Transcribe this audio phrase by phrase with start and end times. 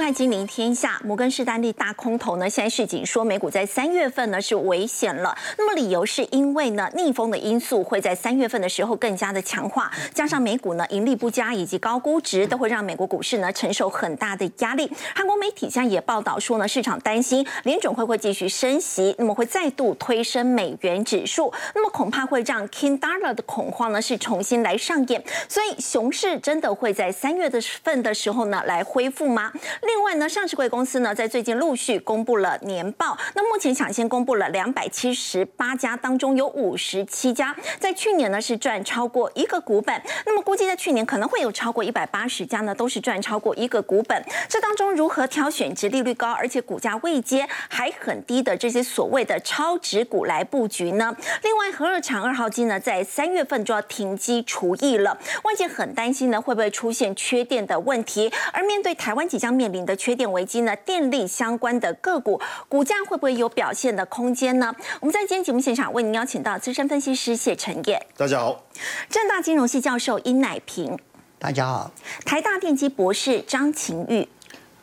[0.00, 5.36] 看《金陵天下》，摩根士丹利大空头呢，现在市警说美股在三月份呢是危险了。
[5.58, 14.90] 那么理由是因为呢逆风的因素会在三月份的时候更加的强化，加上美股呢盈利不佳以及高估值，都会让美国股市呢承受很大的压力。
[15.14, 25.22] 韩国媒体现在也报道说呢，市场担心联准会会继续升息，那么会再度推升美元指数，那么恐怕会让 King Dollar 的恐慌呢是重新来上演。
[25.46, 29.52] 所以熊市真的会在三月的份的时候呢来恢复吗？
[29.92, 33.18] 另外呢，上市贵公司呢，在最近陆续公布了年报。
[33.34, 40.00] 那目前抢先公布了两百七十八家，当中有五十七家在去年呢是赚超过一个股本。
[40.24, 44.24] 那么估计在去年可能会有超过一百八十家呢，都是赚超过一个股本。
[44.48, 51.16] 这当中如何挑选值利率高而且股价未接还很低的这些所谓的超值股来布局呢？
[51.42, 58.32] 另外，核二厂二号机呢，在三月份就要停机除役了，外界很担心呢会不会出现缺电的问题。
[58.52, 60.74] 而面对台湾即将面临的缺电危机呢？
[60.76, 64.74] 电力相关的个股股价会不会有表现的空间呢？
[65.00, 68.62] 我们在今天节目现场为您邀请到资深分析师谢晨业，大家好；
[69.08, 70.98] 正大金融系教授殷乃平，
[71.38, 71.90] 大家好；
[72.24, 74.28] 台大电机博士张晴玉，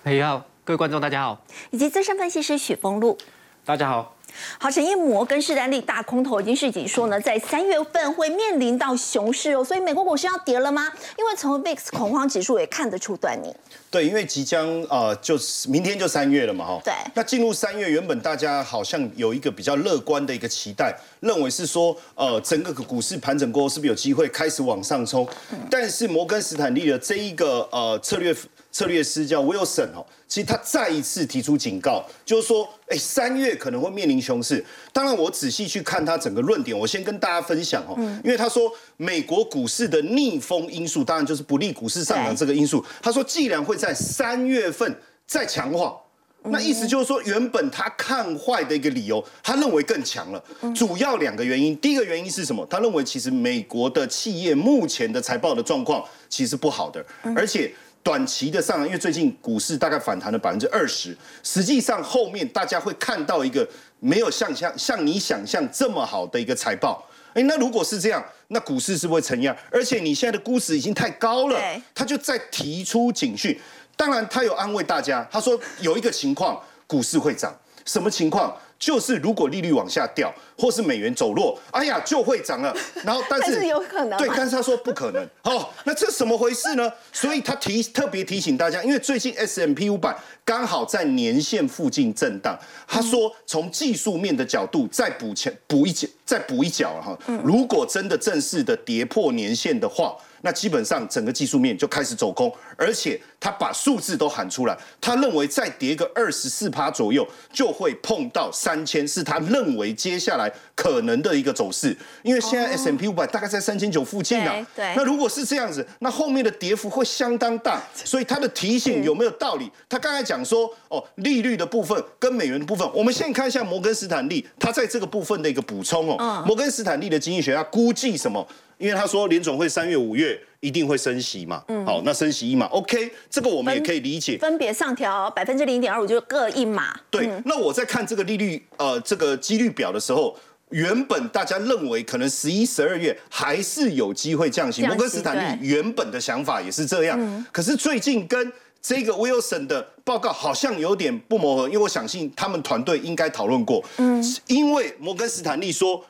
[0.03, 1.37] 大家好；各位观众大家好；
[1.71, 3.17] 以及资深分析师许峰路，
[3.63, 4.16] 大家好。
[4.57, 10.91] 好，陈彦摩根士丹利大空头已经是己说呢，在三月份会面临到熊市哦，所以美国股市要跌了吗？
[11.17, 13.53] 因为从 VIX 恐慌指数也看得出端倪。
[13.89, 16.81] 对，因为即将呃，就是明天就三月了嘛，哈。
[16.83, 16.93] 对。
[17.13, 25.27] 那进入三月，原本大家好像有一个比较乐观的一个期待，认为是说，呃，整个股市盘整过后，是不是有机会开始往上冲？
[25.69, 28.35] 但是摩根斯坦利的这一个呃策略。
[28.71, 34.63] 策略师叫 Wilson 哦，其实他再一次提出警告，就是说，哎，三月可能会面临熊市。
[34.93, 42.86] 当然，我仔细去看他整个论点，我先跟大家分享哦，因为他说美国股市的逆风因素，当然就是不利股市上涨这个因素。
[43.02, 45.97] 他说，既然会在三月份再强化，
[46.43, 50.43] 那意思就是说，原本他看坏的一个理由，他认为更强了。
[50.75, 52.63] 主要两个原因，第一个原因是什么？
[52.69, 57.03] 他认为其实美国的企业目前的财报的状况其实不好的，
[57.36, 57.73] 而且。
[58.07, 61.13] 短期的上，因为最近股市大概反弹了百分之二十，
[61.43, 63.67] 实际上后面大家会看到一个
[63.99, 67.05] 没有像像像你想象这么好的一个财报。
[67.33, 69.53] 哎，那如果是这样，那股市是不会成样？
[69.69, 71.59] 而且你现在的估值已经太高了，
[71.93, 73.59] 他就在提出警讯。
[73.97, 76.57] 当然，他有安慰大家，他说有一个情况，
[76.87, 77.53] 股市会涨，
[77.83, 78.57] 什么情况？
[78.80, 82.76] 就是如果利率往下掉，或是美元走弱，哎呀，就会涨了。
[83.04, 85.27] 然后，但是有可能对，但是他说不可能。
[85.43, 86.92] 哦，那这怎么回事呢？
[87.11, 92.58] 所以他提特别提醒大家，因为最近 S M P 五百刚好在年线附近震荡。
[92.87, 97.17] 他说，从技术面的角度再补前补一脚，再补一脚哈。
[97.43, 100.16] 如果真的正式的跌破年线的话。
[100.42, 111.95] 那基本上整个技术面就开始走空，而且他把数字都喊出来，他认为再跌个二十四趴左右就会碰到三千，是他认为接下来可能的一个走势。
[112.23, 114.93] 因为现在 S M P 五百大概在三千九附近啊，对。
[114.95, 119.71] 那如果是这样子，那后面的跌幅会相当大，所以他的提醒有没有道理？
[119.89, 126.43] 他刚才讲说，哦，利率的部分跟美元的部分，我们现在看一下摩根斯坦利，他在这个部分的一个补充哦。
[126.45, 128.48] 摩根斯坦利的经济学家估计什么？
[128.77, 136.95] 因为他说联总会三月、五月一定会升息嘛，好，那升息一码，OK，这个我们也可以理解，分别上调百分之零点二五，就各一码。
[137.10, 140.38] 对，那我在看这个利率呃这个几率表的时候，
[140.69, 156.06] 原本大家认为可能十一、十二月还是有机会降息，摩根斯坦利原本的想法也是这样，可是最近跟这个 Wilson 的报告好像有点不磨合，因为我相信他们团队应该讨论过，嗯，因为摩根斯坦利说。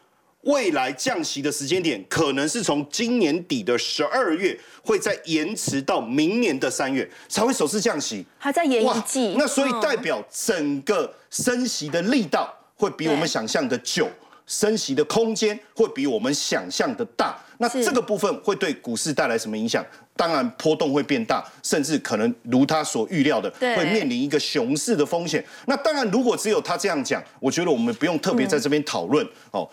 [0.47, 9.35] 未来降息的时间点可能是从今年底的十二月，会再延迟到明年的三月才会首次降息，还在延一季。
[9.37, 14.09] 那所以代表整个升息的力道会比我们想象的久，
[14.45, 17.37] 升息的空间会比我们想象的大。
[17.59, 19.83] 那这个部分会对股市带来什么影响？
[20.15, 25.43] 当然波动会变大，甚至可能如他所预料的，会面临一个熊市的风险。
[25.65, 29.67] 那当然，如果只有他这样讲，我觉得我们不用特别在这边讨论哦。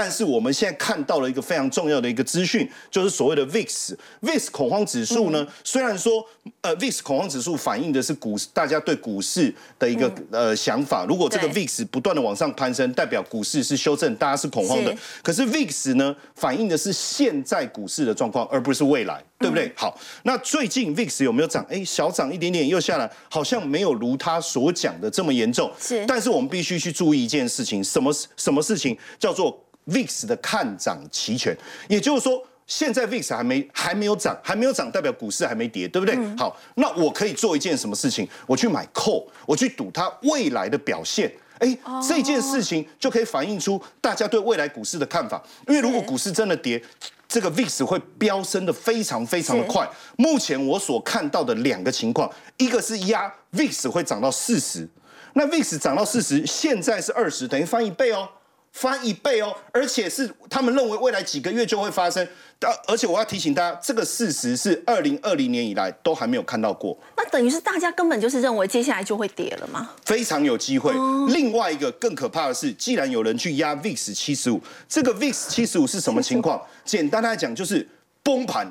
[0.00, 6.24] 但是我们现在看到了一个非常重要的一个资讯，就是所谓的 VIX，VIX 恐慌指数呢，虽然说
[6.62, 14.96] 呃 VIX 恐慌指数反映的是股大家对股市的一个呃想法，如果这个 VIX 不断的往上攀升，代表股市是修正，大家是恐慌的。
[15.22, 19.22] 可是 VIX 呢，反映的是现在股市的状况，而不是未来。
[19.40, 19.72] 对不对？
[19.74, 21.64] 好，那最近 VIX 有没有涨？
[21.70, 25.72] 哎，小涨一点点，又下来，好像没有如他所讲的这么严重。
[25.80, 31.56] 是，但是我们必须去注意一件事情，什么什么事情叫做 VIX 的看涨期权？
[31.88, 36.16] 也就是说，现在 VIX 还没还没有涨，还没有涨，代表股市还没跌，对不对？
[36.36, 38.28] 好，那我可以做一件什么事情？
[38.46, 41.32] 我去买 call，我去赌它未来的表现。
[41.58, 41.76] 哎，
[42.08, 45.42] 这件事情就可以反映出大家对未来股市的看法。
[45.68, 46.82] 因为如果股市真的跌，
[47.28, 49.86] 这个 VIX 会飙升的非常非常的快。
[50.16, 54.88] 目前我所看到的两个情况，一个是压 VIX 会涨到四十，
[55.34, 58.26] 那 VIX 涨到四十，现在是二十，等于翻一倍哦。
[58.72, 62.26] 翻一倍哦，而且是他们认为未来几个月就会发生。
[62.60, 66.96] 而而且我要提醒大家，这个事实是二零二零年以来都还没有看到过。
[67.16, 69.90] 那等于是大家根本就是认为接下来就会跌了吗？
[70.04, 70.92] 非常有机会。
[71.32, 76.60] 另外一个更可怕的是，既然有人去压 VIX 七十五，这个 VIX 七十五是什么情况？
[76.84, 77.88] 简单来讲就是
[78.22, 78.70] 崩盘，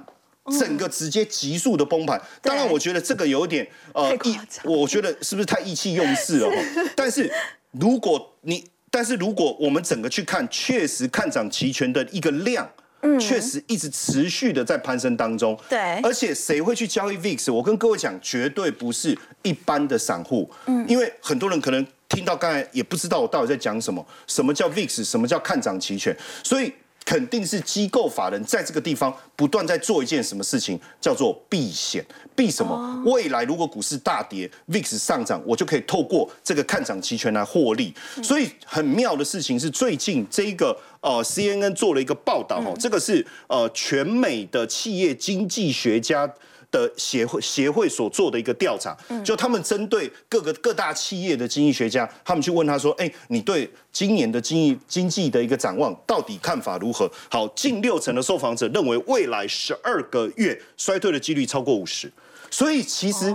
[0.60, 2.22] 整个直接急速的崩盘。
[2.44, 6.52] 当然，我觉得这个有点呃，意，我觉得是不是太意气用事了？
[6.96, 7.32] 但是
[7.72, 12.70] 如果你但是如果我们整个去看，确实看涨期权的一个量，
[13.02, 15.58] 嗯，确实一直持续的在攀升当中。
[15.70, 17.54] 对，而且谁会去交易 VIX？
[17.54, 20.50] 我跟各位讲，绝对不是一般的散户。
[20.66, 26.74] 嗯，因为很多人可能听到刚才也不知道我到底在讲什么，什么叫 VIX，什么叫看涨期权，所以。
[27.06, 32.06] 肯定是机构法人在这个地方不断在做一件什么事情，叫做避险。
[32.36, 33.04] 避什么？
[33.06, 37.94] 未来如果股市大跌，VIX 上涨，我就可以透过这个看涨期权来获利。
[38.24, 46.32] 所以很妙的事情是，最近这个呃 CNN 做了一个报道哈，这个是呃全美的企业经济学家。
[46.72, 62.12] 的协会协会所做的一个调查，就他们针对各个各大企业的经济学家，他们去问他说：“哎，你对今年的经济经济的一个展望到底看法如何？”好，近六成的受访者认为未来十二个月衰退的几率超过五十。
[62.52, 63.32] 所以其实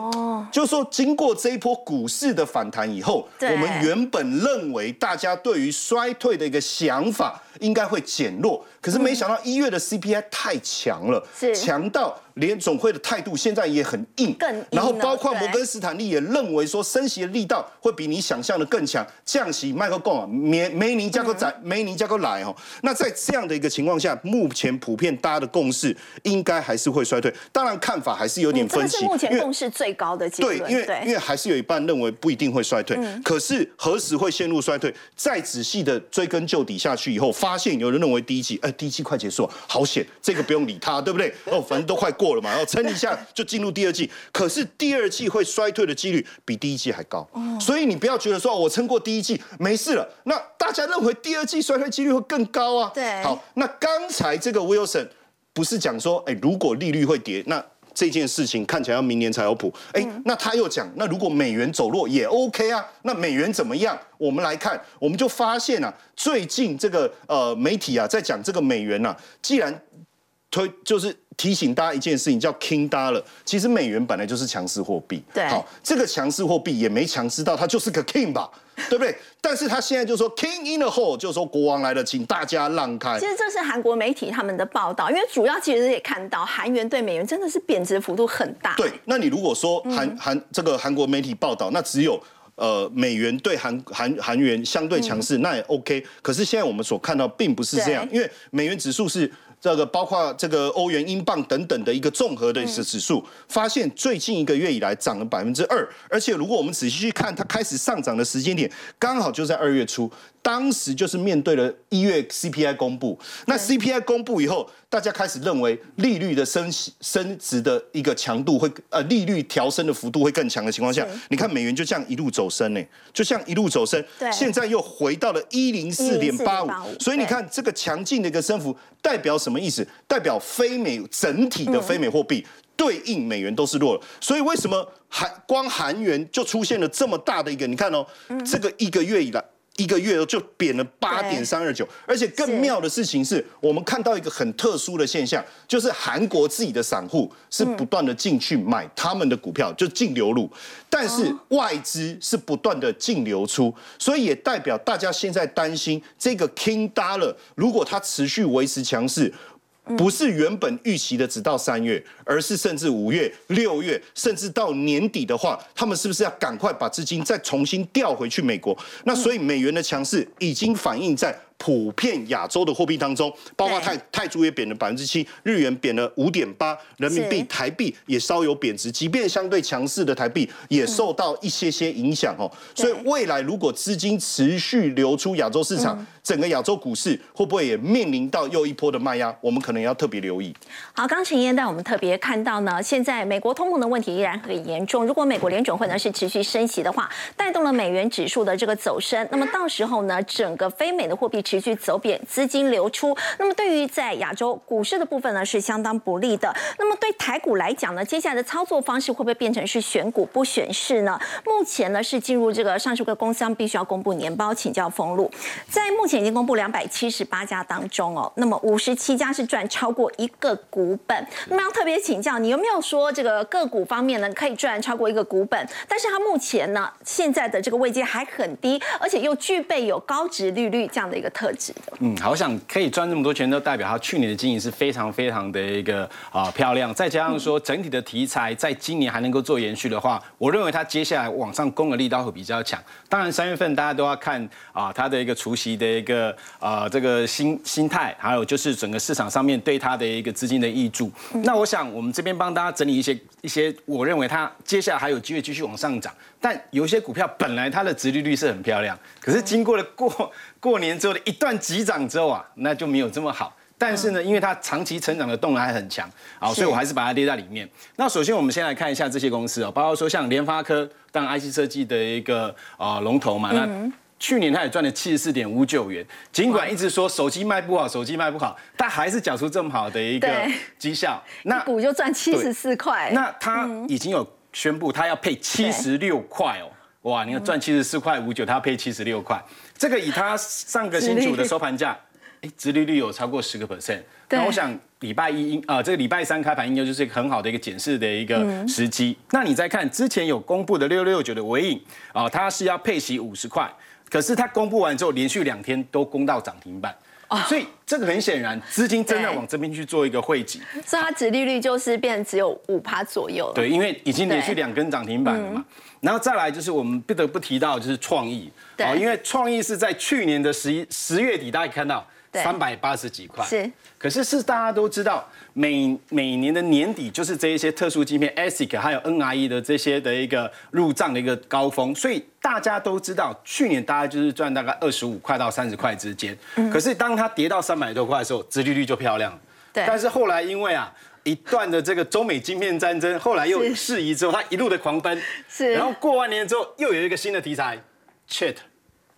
[0.50, 12.20] 就是说，经过这一波股市的反弹以后，我们原本认为大家对于衰退的一个想法应该会减弱，可是没想到一月的 CPI 太强了，强到。
[12.34, 14.36] 连总会的态度现在也很硬，
[14.72, 22.52] 然后包括摩根斯坦利也认为说升息的力道会比你想象的更强，降息麦克贡啊，梅梅尼加个仔，梅尼加个来哦。
[22.82, 28.96] 那在这样的一个情况下，目前普遍大家的共识应该还是会衰退，当然看法还是有点分歧。
[28.96, 30.58] 是目前共识最高的结论。
[30.58, 34.92] 对，因为因为还是有一半认为不一定会衰退，可是何时会陷入衰退？
[35.14, 41.32] 再仔细的追根究底下去以后，发现有人认为第一季，哎，第一季快结束，好险，这个不用理他，对不对？
[41.44, 42.24] 哦，反正都快过。
[42.24, 47.28] 过了嘛，然后撑一下就进入第二季，可是第二季会衰退的几率比第一季还高，
[47.60, 52.90] 所以你不要觉得说我撑过第一季没事了，那大家认为第二季衰退几率会更高啊。
[52.94, 55.06] 对，好，那刚才这个 Wilson
[55.52, 57.62] 不是讲说，哎，如果利率会跌，那
[57.94, 59.72] 这件事情看起来要明年才有谱。
[59.92, 63.98] 哎，那他又讲，那如果美元走弱也 OK 啊，那美元怎么样？
[64.18, 69.82] 我们来看，我们就发现啊，最近这个呃媒体啊在讲这个美元呐，既然
[70.50, 73.22] 推就是提醒大家一件事情，叫 King Dollar。
[73.44, 78.50] 其实美元本来就是强势货币，对，好，这个强势货币也没强势到它就是个 King 吧，
[78.90, 79.14] 对不对？
[79.40, 83.18] 但是他现在就说 King in the hole”，就是说国王来了，请大家让开。
[83.18, 88.74] 其实这是韩国媒体他们的报道，因为主要其实也看到韩元对美元真的是贬值幅度很大。
[88.76, 92.20] 对，那你如果说韩韩这个韩国媒体报道，那只有
[92.56, 96.04] 呃美元对韩韩韩元相对强势，那也 OK。
[96.22, 99.30] 可是现在我们所看到并不是这样，因为美元指数是。
[99.64, 110.10] 这个包括这个欧元、英镑等等的一个综合的指数，发现最近一个月以来涨了百分之二，而且如果我们仔细去看，它开始上涨的时间点，刚好就在二月初。
[110.44, 116.70] 当时就是面对了一月 CPI 公布，那 CPI 公布以后，大家开始认为利率的升
[117.00, 126.68] 升值的一个强度会呃利率调升的幅度会更强的情况下，你看美元就这样一路走升呢，就像一路走升，现在又回到了一零四点八五，
[127.00, 129.86] 所以你看这个强劲的一个升幅代表什么意思？
[130.06, 132.46] 代表非美整体的非美货币
[132.76, 137.66] 对应美元都是弱了，所以为什么韩光韩元就出现了这么大的一个？
[137.66, 138.06] 你看哦，
[138.44, 139.42] 这个一个月以来。
[139.76, 150.48] 一个月就贬了八点三二九，而且更妙的事情是我们看到一个很特殊的现象，就是韩国自己的散户是不断的进去买他们的股票，就净流入，
[150.88, 159.32] 但是外资是不断的净流出，所以也代表大家现在担心这个 King Dollar 如果它持续维持强势。
[159.96, 168.76] 不是原本预期的只到三月，而是甚至五月、六月，甚至到年底的话，他们是不是要赶快把资金再重新调回去美国？
[169.04, 182.50] 那所以美元的强势已经反映在普遍亚洲的货币当中，包括泰泰铢也贬了百分之七，日元贬了五点八，人民币、台币也稍有贬值，即便相对强势的台币也受到一些些影响哦。
[182.74, 189.36] 所以未来如果资金持续流出亚洲市场，整个亚洲股市会不会也面临到又一波的卖压？
[189.42, 190.54] 我们可能要特别留意。
[190.94, 195.04] 好，刚陈燕带我们特别看到呢，现在美国通膨的问题依然很严重。
[195.04, 206.50] 如果美国联准会呢是持续升息的话，带动了美元指数的这个走升，那么到时候呢，整个非美的货币持续走贬，资金流出，那么对于在亚洲股市的部分呢是相当不利的。
[206.78, 211.20] 那么对台股来讲呢，接下来的操作方式会不会变成是选股不选市呢？
[211.44, 215.30] 目前呢是进入这个上市个公司必须要公布年报，请教封路，
[215.68, 221.26] 在目前已经公布两百七十八家当中哦，那么五十七家是赚超过一个股本。
[221.48, 225.66] 那么要特别请教你有没有说这个个股方面呢可以赚超过一个股本？
[225.88, 231.92] 但是它目前呢现在的这个位阶还很低，而且又具备有高值利率这样的一个特质的。
[232.00, 236.92] 嗯，好想可以赚这么多钱，都代表它去年的经营是非常非常的一个啊漂亮。
[236.94, 242.82] 再加上说整体的题材在今年还能够做延续的话，我认为它接下来往上攻的力道会比较强。
[243.08, 251.10] 当然三月份大家都要看啊它的一个除夕的一个啊这个心心态，还有就是整个市场上面对它的一个资金的益注。
[251.42, 256.14] 那我想我们这边帮大家整理一些一些，我认为它接下来还有机会继续往上涨。
[256.40, 263.56] 但有些股票本来它的殖利率是很漂亮，可是经过了过过年之后的一段急涨之后啊，那就没有这么好。
[263.76, 266.08] 但是呢，因为它长期成长的动能还很强，
[266.38, 267.68] 好，所以我还是把它列在里面。
[267.96, 273.68] 那首先我们先来看一下这些公司哦，包括说像联发科，当 IC 设计的一个啊龙头嘛，那。
[274.18, 280.28] 去年他也赚了七十四点五九元，尽管一直说手机卖不好，手机卖不好，他还是缴出这么好的一个
[280.78, 281.22] 绩效。
[281.44, 283.10] 那股就赚七十四块。
[283.12, 286.70] 那他已经有宣布他要配七十六块哦，
[287.10, 287.24] 哇！
[287.24, 289.42] 你看赚七十四块五九，他要配七十六块，
[289.76, 291.98] 这个以他上个星期五的 收盘价，
[292.40, 294.00] 哎，殖利率有超过十个 percent。
[294.30, 299.16] 那我想礼拜一应啊，这个礼拜三开盘应该就是一个很好的一个检视的一个时机。
[299.32, 303.70] 那你再看之前有公布的六六九的尾影啊，它是要配息五十块。
[304.14, 306.94] 可是它公布完之后，连续两天都攻到涨停板，
[307.48, 313.50] 所以这个很显然资金真的往这边去做一个汇集，所以它殖利率就是变只有五趴左右。
[313.56, 315.64] 对，因为已经连续两根涨停板了嘛。
[316.00, 322.06] 然后再来就是我们不得不提到就是创意，对，因为创意是在去年的十一十月底，大家看到。
[322.42, 336.36] 三百八十几块，是，可是是大家都知道，每每年的年底就是这一些特殊晶片，ASIC 还有 NRE 的这些的一个入账的一个高峰，所以大家都知道，去年大概就是赚大概二十五块到三十块之间。
[336.72, 339.38] 可是当它跌到三百多块的时候，殖利率就漂亮。
[339.72, 339.84] 对。
[339.86, 345.22] 但是后来因为啊一段的这个中美晶片战争，后来又适宜之后，它一路的狂奔。
[345.48, 345.72] 是。
[345.72, 347.78] 然后过完年之后，又有一个新的题材
[348.28, 348.56] ，Chat。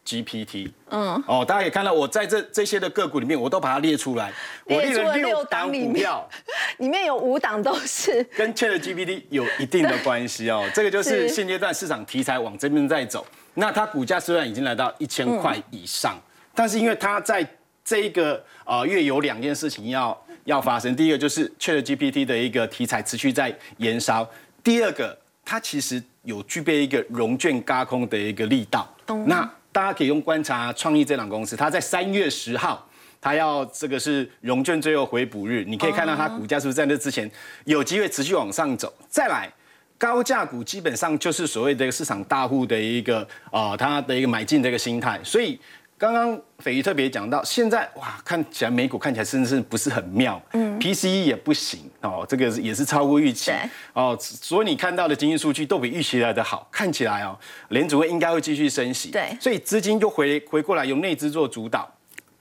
[0.06, 4.32] GPT，嗯，哦，大家可以看到，我在这这些的个股里面，我都把它列出来，
[4.64, 6.26] 我列了六档股票，
[6.78, 10.64] 里面有五档都是跟 Chat GPT 有一定的关系哦。
[10.72, 13.26] 这个就是现阶段市场题材往这边在走。
[13.54, 16.16] 那它股价虽然已经来到一千块以上，
[16.54, 17.44] 但是因为它在
[17.84, 24.28] 这一个呃月有两件事情要要发生，第一个就是 Chat GPT 的一个题材持续在延烧，
[24.62, 28.88] 第二个它其实有具备一个融券轧空的一个力道，
[29.26, 29.50] 那。
[29.76, 32.88] 大家可以用观察创意这档公司，它在三月十号，
[33.20, 37.30] 它要这个是融券最后回补日，你可以看到它股价是不是在那之前
[37.66, 38.90] 有机会持续往上走。
[39.06, 39.52] 再来，
[39.98, 45.60] 高价股基本上就是所谓的市场大户的一个啊，它的一个买进的一个心态，所以。
[45.98, 53.50] 刚刚斐鱼特别讲到，现在哇，看起来美股看起来真的是不是很妙，嗯，PCE 也不行哦，这个也是超过预期
[53.94, 57.38] 哦，所以你看到的经济数据都比预期来的好，看起来哦，
[57.70, 61.90] 联储会应该会继续升息，对，所以资金就回回过来由内资做主导，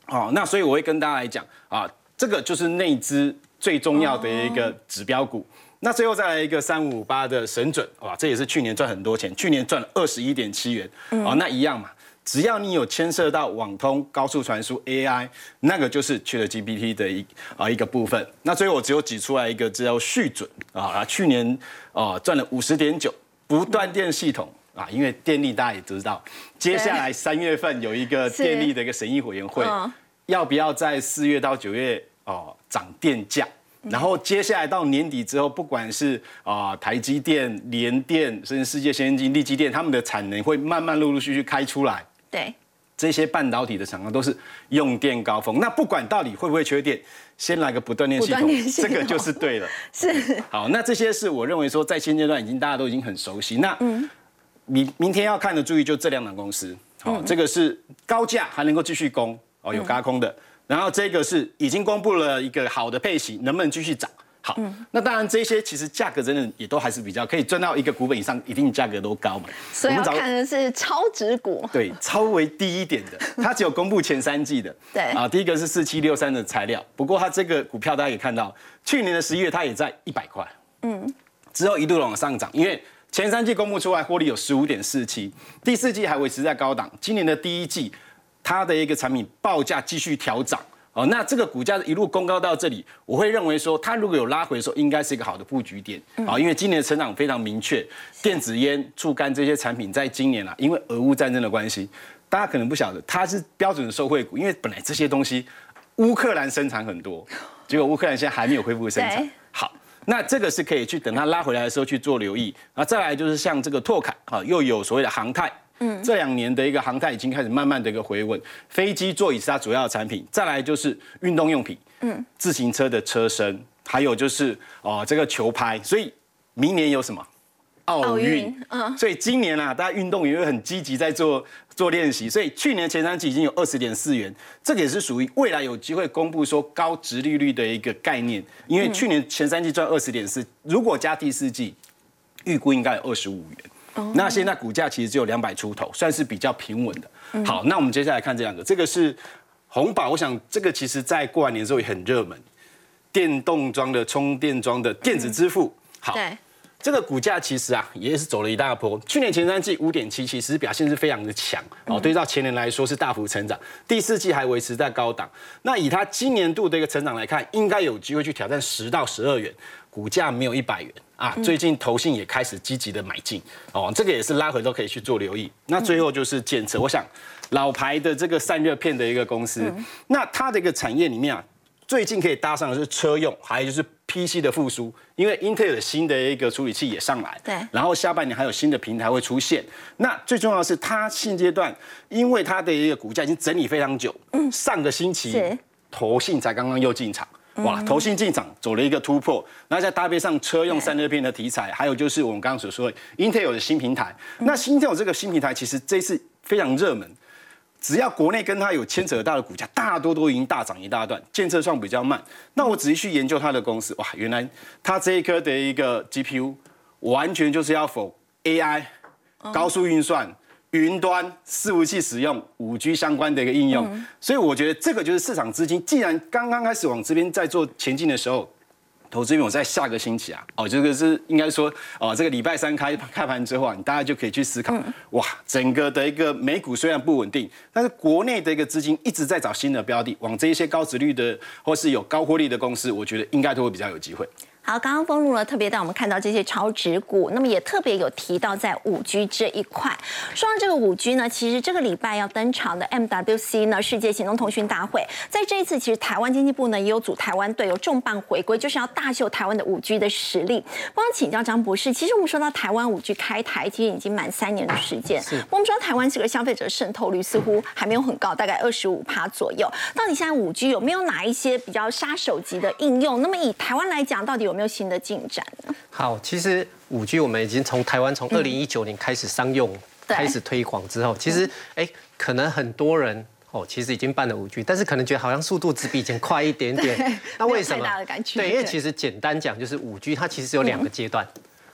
[0.07, 5.47] 哦，那所以我会跟大家来讲啊，这个就是内资最重要的一个指标股，
[5.79, 11.89] 那最后再来一个三五五八的神准，哇，这也是去年赚很多钱，去年赚了二十一点七元，哦，那一样嘛。
[12.25, 15.29] 只要你有牵涉到网通、高速传输、AI，
[15.59, 17.23] 那个就是 ChatGPT 的一
[17.55, 18.27] 啊一个部分。
[18.41, 21.57] 那所以我只有挤出来一个叫续准啊，去年
[21.93, 23.13] 啊赚了五十点九，
[23.45, 26.21] 不断电系统啊，因为电力大家也知道，
[26.57, 29.63] 接下来三月份有一个电力的一个审议委员会，
[30.25, 33.47] 要不要在四月到九月哦涨电价？
[33.83, 42.03] 然后接下来到年底之后，不管是啊台积电、联电，甚至世界先进、力积电，他们的产能会慢慢陆陆续续开出来。
[42.35, 42.53] 对，
[42.97, 44.35] 这些半导体的厂商都是
[44.69, 45.57] 用电高峰。
[45.59, 46.99] 那不管到底会不会缺电，
[47.37, 49.67] 先来个不断电系统，这个就是对了。
[49.93, 50.43] 是。
[50.49, 53.57] 好，那这些是我认为说在现阶段已经大家都已经很熟悉。
[53.57, 53.77] 那
[54.65, 56.75] 明明天要看的注意就这两档公司。
[57.01, 59.39] 好，这个是高价还能够继续攻。
[59.61, 60.35] 哦，有高空的。
[60.67, 64.09] 然后这个是已经公布了一个好的配息，能不能继续涨？
[64.45, 64.55] 好，
[64.91, 69.49] 那当然这些其实价格真的也都还是比较可以赚到一个股本以上，一定价格都高嘛。
[69.73, 74.75] 所以要看的是超值股，对，稍微低一点的，它只有公布前三季的。
[74.93, 80.47] 对啊，第一个是四七六三的材料，不过它这个股票大家也看到，去年的十一月它也在一百块，
[80.83, 81.11] 嗯，
[81.51, 82.79] 之后一度往上涨，因为
[83.11, 85.33] 前三季公布出来获利有十五点四七，
[85.63, 87.91] 第四季还维持在高档，今年的第一季
[88.43, 90.59] 它的一个产品报价继续调涨。
[90.95, 96.01] 哦，那这个股价一路攻高到这里，我会认为说，它如果有拉回的时候，应该是一个好的布局点。
[96.25, 97.85] 啊，因为今年的成长非常明确，
[98.23, 101.89] 电子烟、醋干这些产品，在今年啊，因为俄乌战争的关系，
[102.29, 105.45] 大家可能不晓得，它是标准的受惠股，因为本来这些东西
[105.97, 107.27] 乌克兰生产很多，
[107.67, 109.29] 结果乌克兰现在还没有恢复生产。
[109.51, 109.73] 好，
[110.05, 112.55] 那这个是可以去等它拉回来的时候去做留意。
[112.73, 115.51] 然后再来就是像这个拓凯，啊，又有所谓的航太。
[115.79, 118.39] 嗯，这两年的一个航太已经开始慢慢的一个回稳，
[118.69, 126.13] 飞机座椅是它主要的产品，再来就是运动用品，嗯，自行车的车身，还有就是哦这个球拍，所以
[126.53, 127.25] 明年有什么？
[127.85, 141.75] 奥运，嗯，所以今年啊，大家运动员会很积极在做做练习，所以去年前三季已经有二十点四元，这个也是属于未来有机会公布说高值利率的一个概念，因为去年前三季赚二十点四，如果加第四季，
[142.45, 143.57] 预估应该有二十五元。
[144.13, 147.09] 那现在股价其实只有两百出头，算是比较平稳的。
[147.45, 149.15] 好，那我们接下来看这两个，这个是
[149.67, 152.37] 红宝，我想这个其实在过完年之后也很热门，
[153.11, 155.75] 电动装的充电桩的电子支付。
[155.99, 156.17] 好，
[156.79, 165.27] 这个股价其实啊也是走了一大波，去年前三季五点七，其实表现是非常的强哦，对照前年来说是大幅成长，第四季还维持在高档。
[165.63, 169.51] 那以它今年度的一个成长来看，应该有机会去挑战十到十二元，
[169.95, 170.91] 股价没有一百元。
[171.15, 175.49] 啊，最近投信也开始积极的买进哦，这个也是拉回都可以去做留意。
[175.67, 177.05] 那最后就是检测，我想
[177.51, 179.63] 老牌的这个散热片的一个公司，
[180.07, 181.41] 那它的一个产业里面啊，
[181.87, 189.63] 最近可以搭上的是车用，还有就是 PC 的复苏，因为英特尔新的一个处理器也上来，对，然后下半年还有新的平台会出现。
[189.95, 191.73] 那最重要的是，它现阶段
[192.09, 195.41] 因为它的一个股价已经整理非常久，嗯，上个星期
[195.89, 197.25] 投信才刚刚又进场。
[197.63, 204.13] 哇，投信进场走了一个突破，那再搭配上车用散热片的题材，还有就是我们刚刚所说的 Intel 的新平台。
[204.39, 207.09] 那 Intel 这个新平台其实这次非常热门，
[207.79, 212.21] 只要国内跟它有牵扯到的股价，大多都已经大涨一大段，建设上比较慢。
[212.55, 214.45] 那我仔细去研究它的公司，哇，原来
[214.83, 216.53] 它这一颗的一个 GPU
[216.99, 218.83] 完全就是要否 AI
[219.53, 220.35] 高速运算。
[220.75, 228.49] 云端伺服器使用五 G 相关的一个应用，所以我觉得这个就是市场资金既然刚刚开始往这边在做前进的时候，
[229.09, 234.75] 投资我在下个星期啊，哦，这个是应该说哦，这个礼拜三开开盘之后啊，你大家就可以去思考，
[235.11, 244.27] 哇，整个的一个美股虽然不稳定，但是国内的一个资金一直在找新的标的，往这一些高值率的或是有高获利的公司，我觉得应该都会比较有机会。
[244.67, 249.95] 好，刚刚封路呢，特别带我们看到这些超值股，那么也特别有提到在五 G 这一块。
[250.33, 260.63] 说到这个五 G 呢，其实这个礼拜要登场的 MWC 呢，世界行动通讯大会，在这一次其实台湾经济部呢也有组台湾队，有重磅回归，就是要大秀台湾的五 G 的实力。
[260.95, 265.21] 我想请教张博士，其实我们说到台湾五 G 开台，其实已经满三年的时间。
[265.21, 265.45] 是。
[265.51, 269.71] 我们说台湾这个消费者渗透率似乎还没有很高，大概二十五趴左右。
[269.93, 273.21] 到底现在五 G 有没有哪一些比较杀手级的应用？
[273.21, 275.75] 那么以台湾来讲，到底有没有新的进展呢？
[275.91, 281.87] 好，其实五 G 我们已经从台湾从二零一九年开始商用，开始推广之后，其实哎，
[282.17, 287.19] 可能很多人哦，其实已经办了五 G，但是可能觉得好像速度只比以前快一点点。
[287.37, 287.85] 那为什么？
[288.33, 291.27] 对，因为其实简单讲就是五 G 它其实是有两个阶段。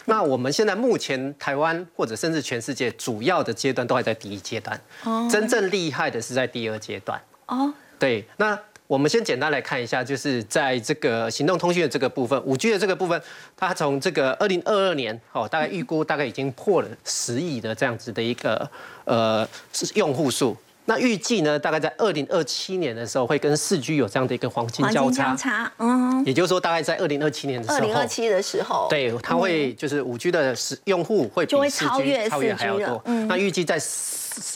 [0.05, 7.21] 那我们现在目前台湾或者甚至全世界主要的阶段都还在第一阶段，哦，真正厉害的是在第二阶段。
[7.45, 8.59] 哦，对，那。
[8.91, 13.21] 我们先简单来看一下，就是在这个行动通讯的这个部分，五 G 的这个部分，
[13.55, 18.69] 它从这个二零二二年，哦，大概预估大概已经破了十亿的这样子的一个
[19.05, 19.47] 呃
[19.95, 20.57] 用户数。
[20.83, 25.29] 那预计呢，大概在二零二七年的时候，会跟四 G 有这样的一个黄金交叉。
[25.31, 26.25] 交叉，嗯。
[26.25, 27.77] 也就是说，大概在二零二七年的时候。
[27.77, 28.87] 二零二七的时候。
[28.89, 33.01] 对，它会就是五 G 的使用户会比四 G 超越还要多。
[33.05, 33.25] 嗯。
[33.29, 33.79] 那预计在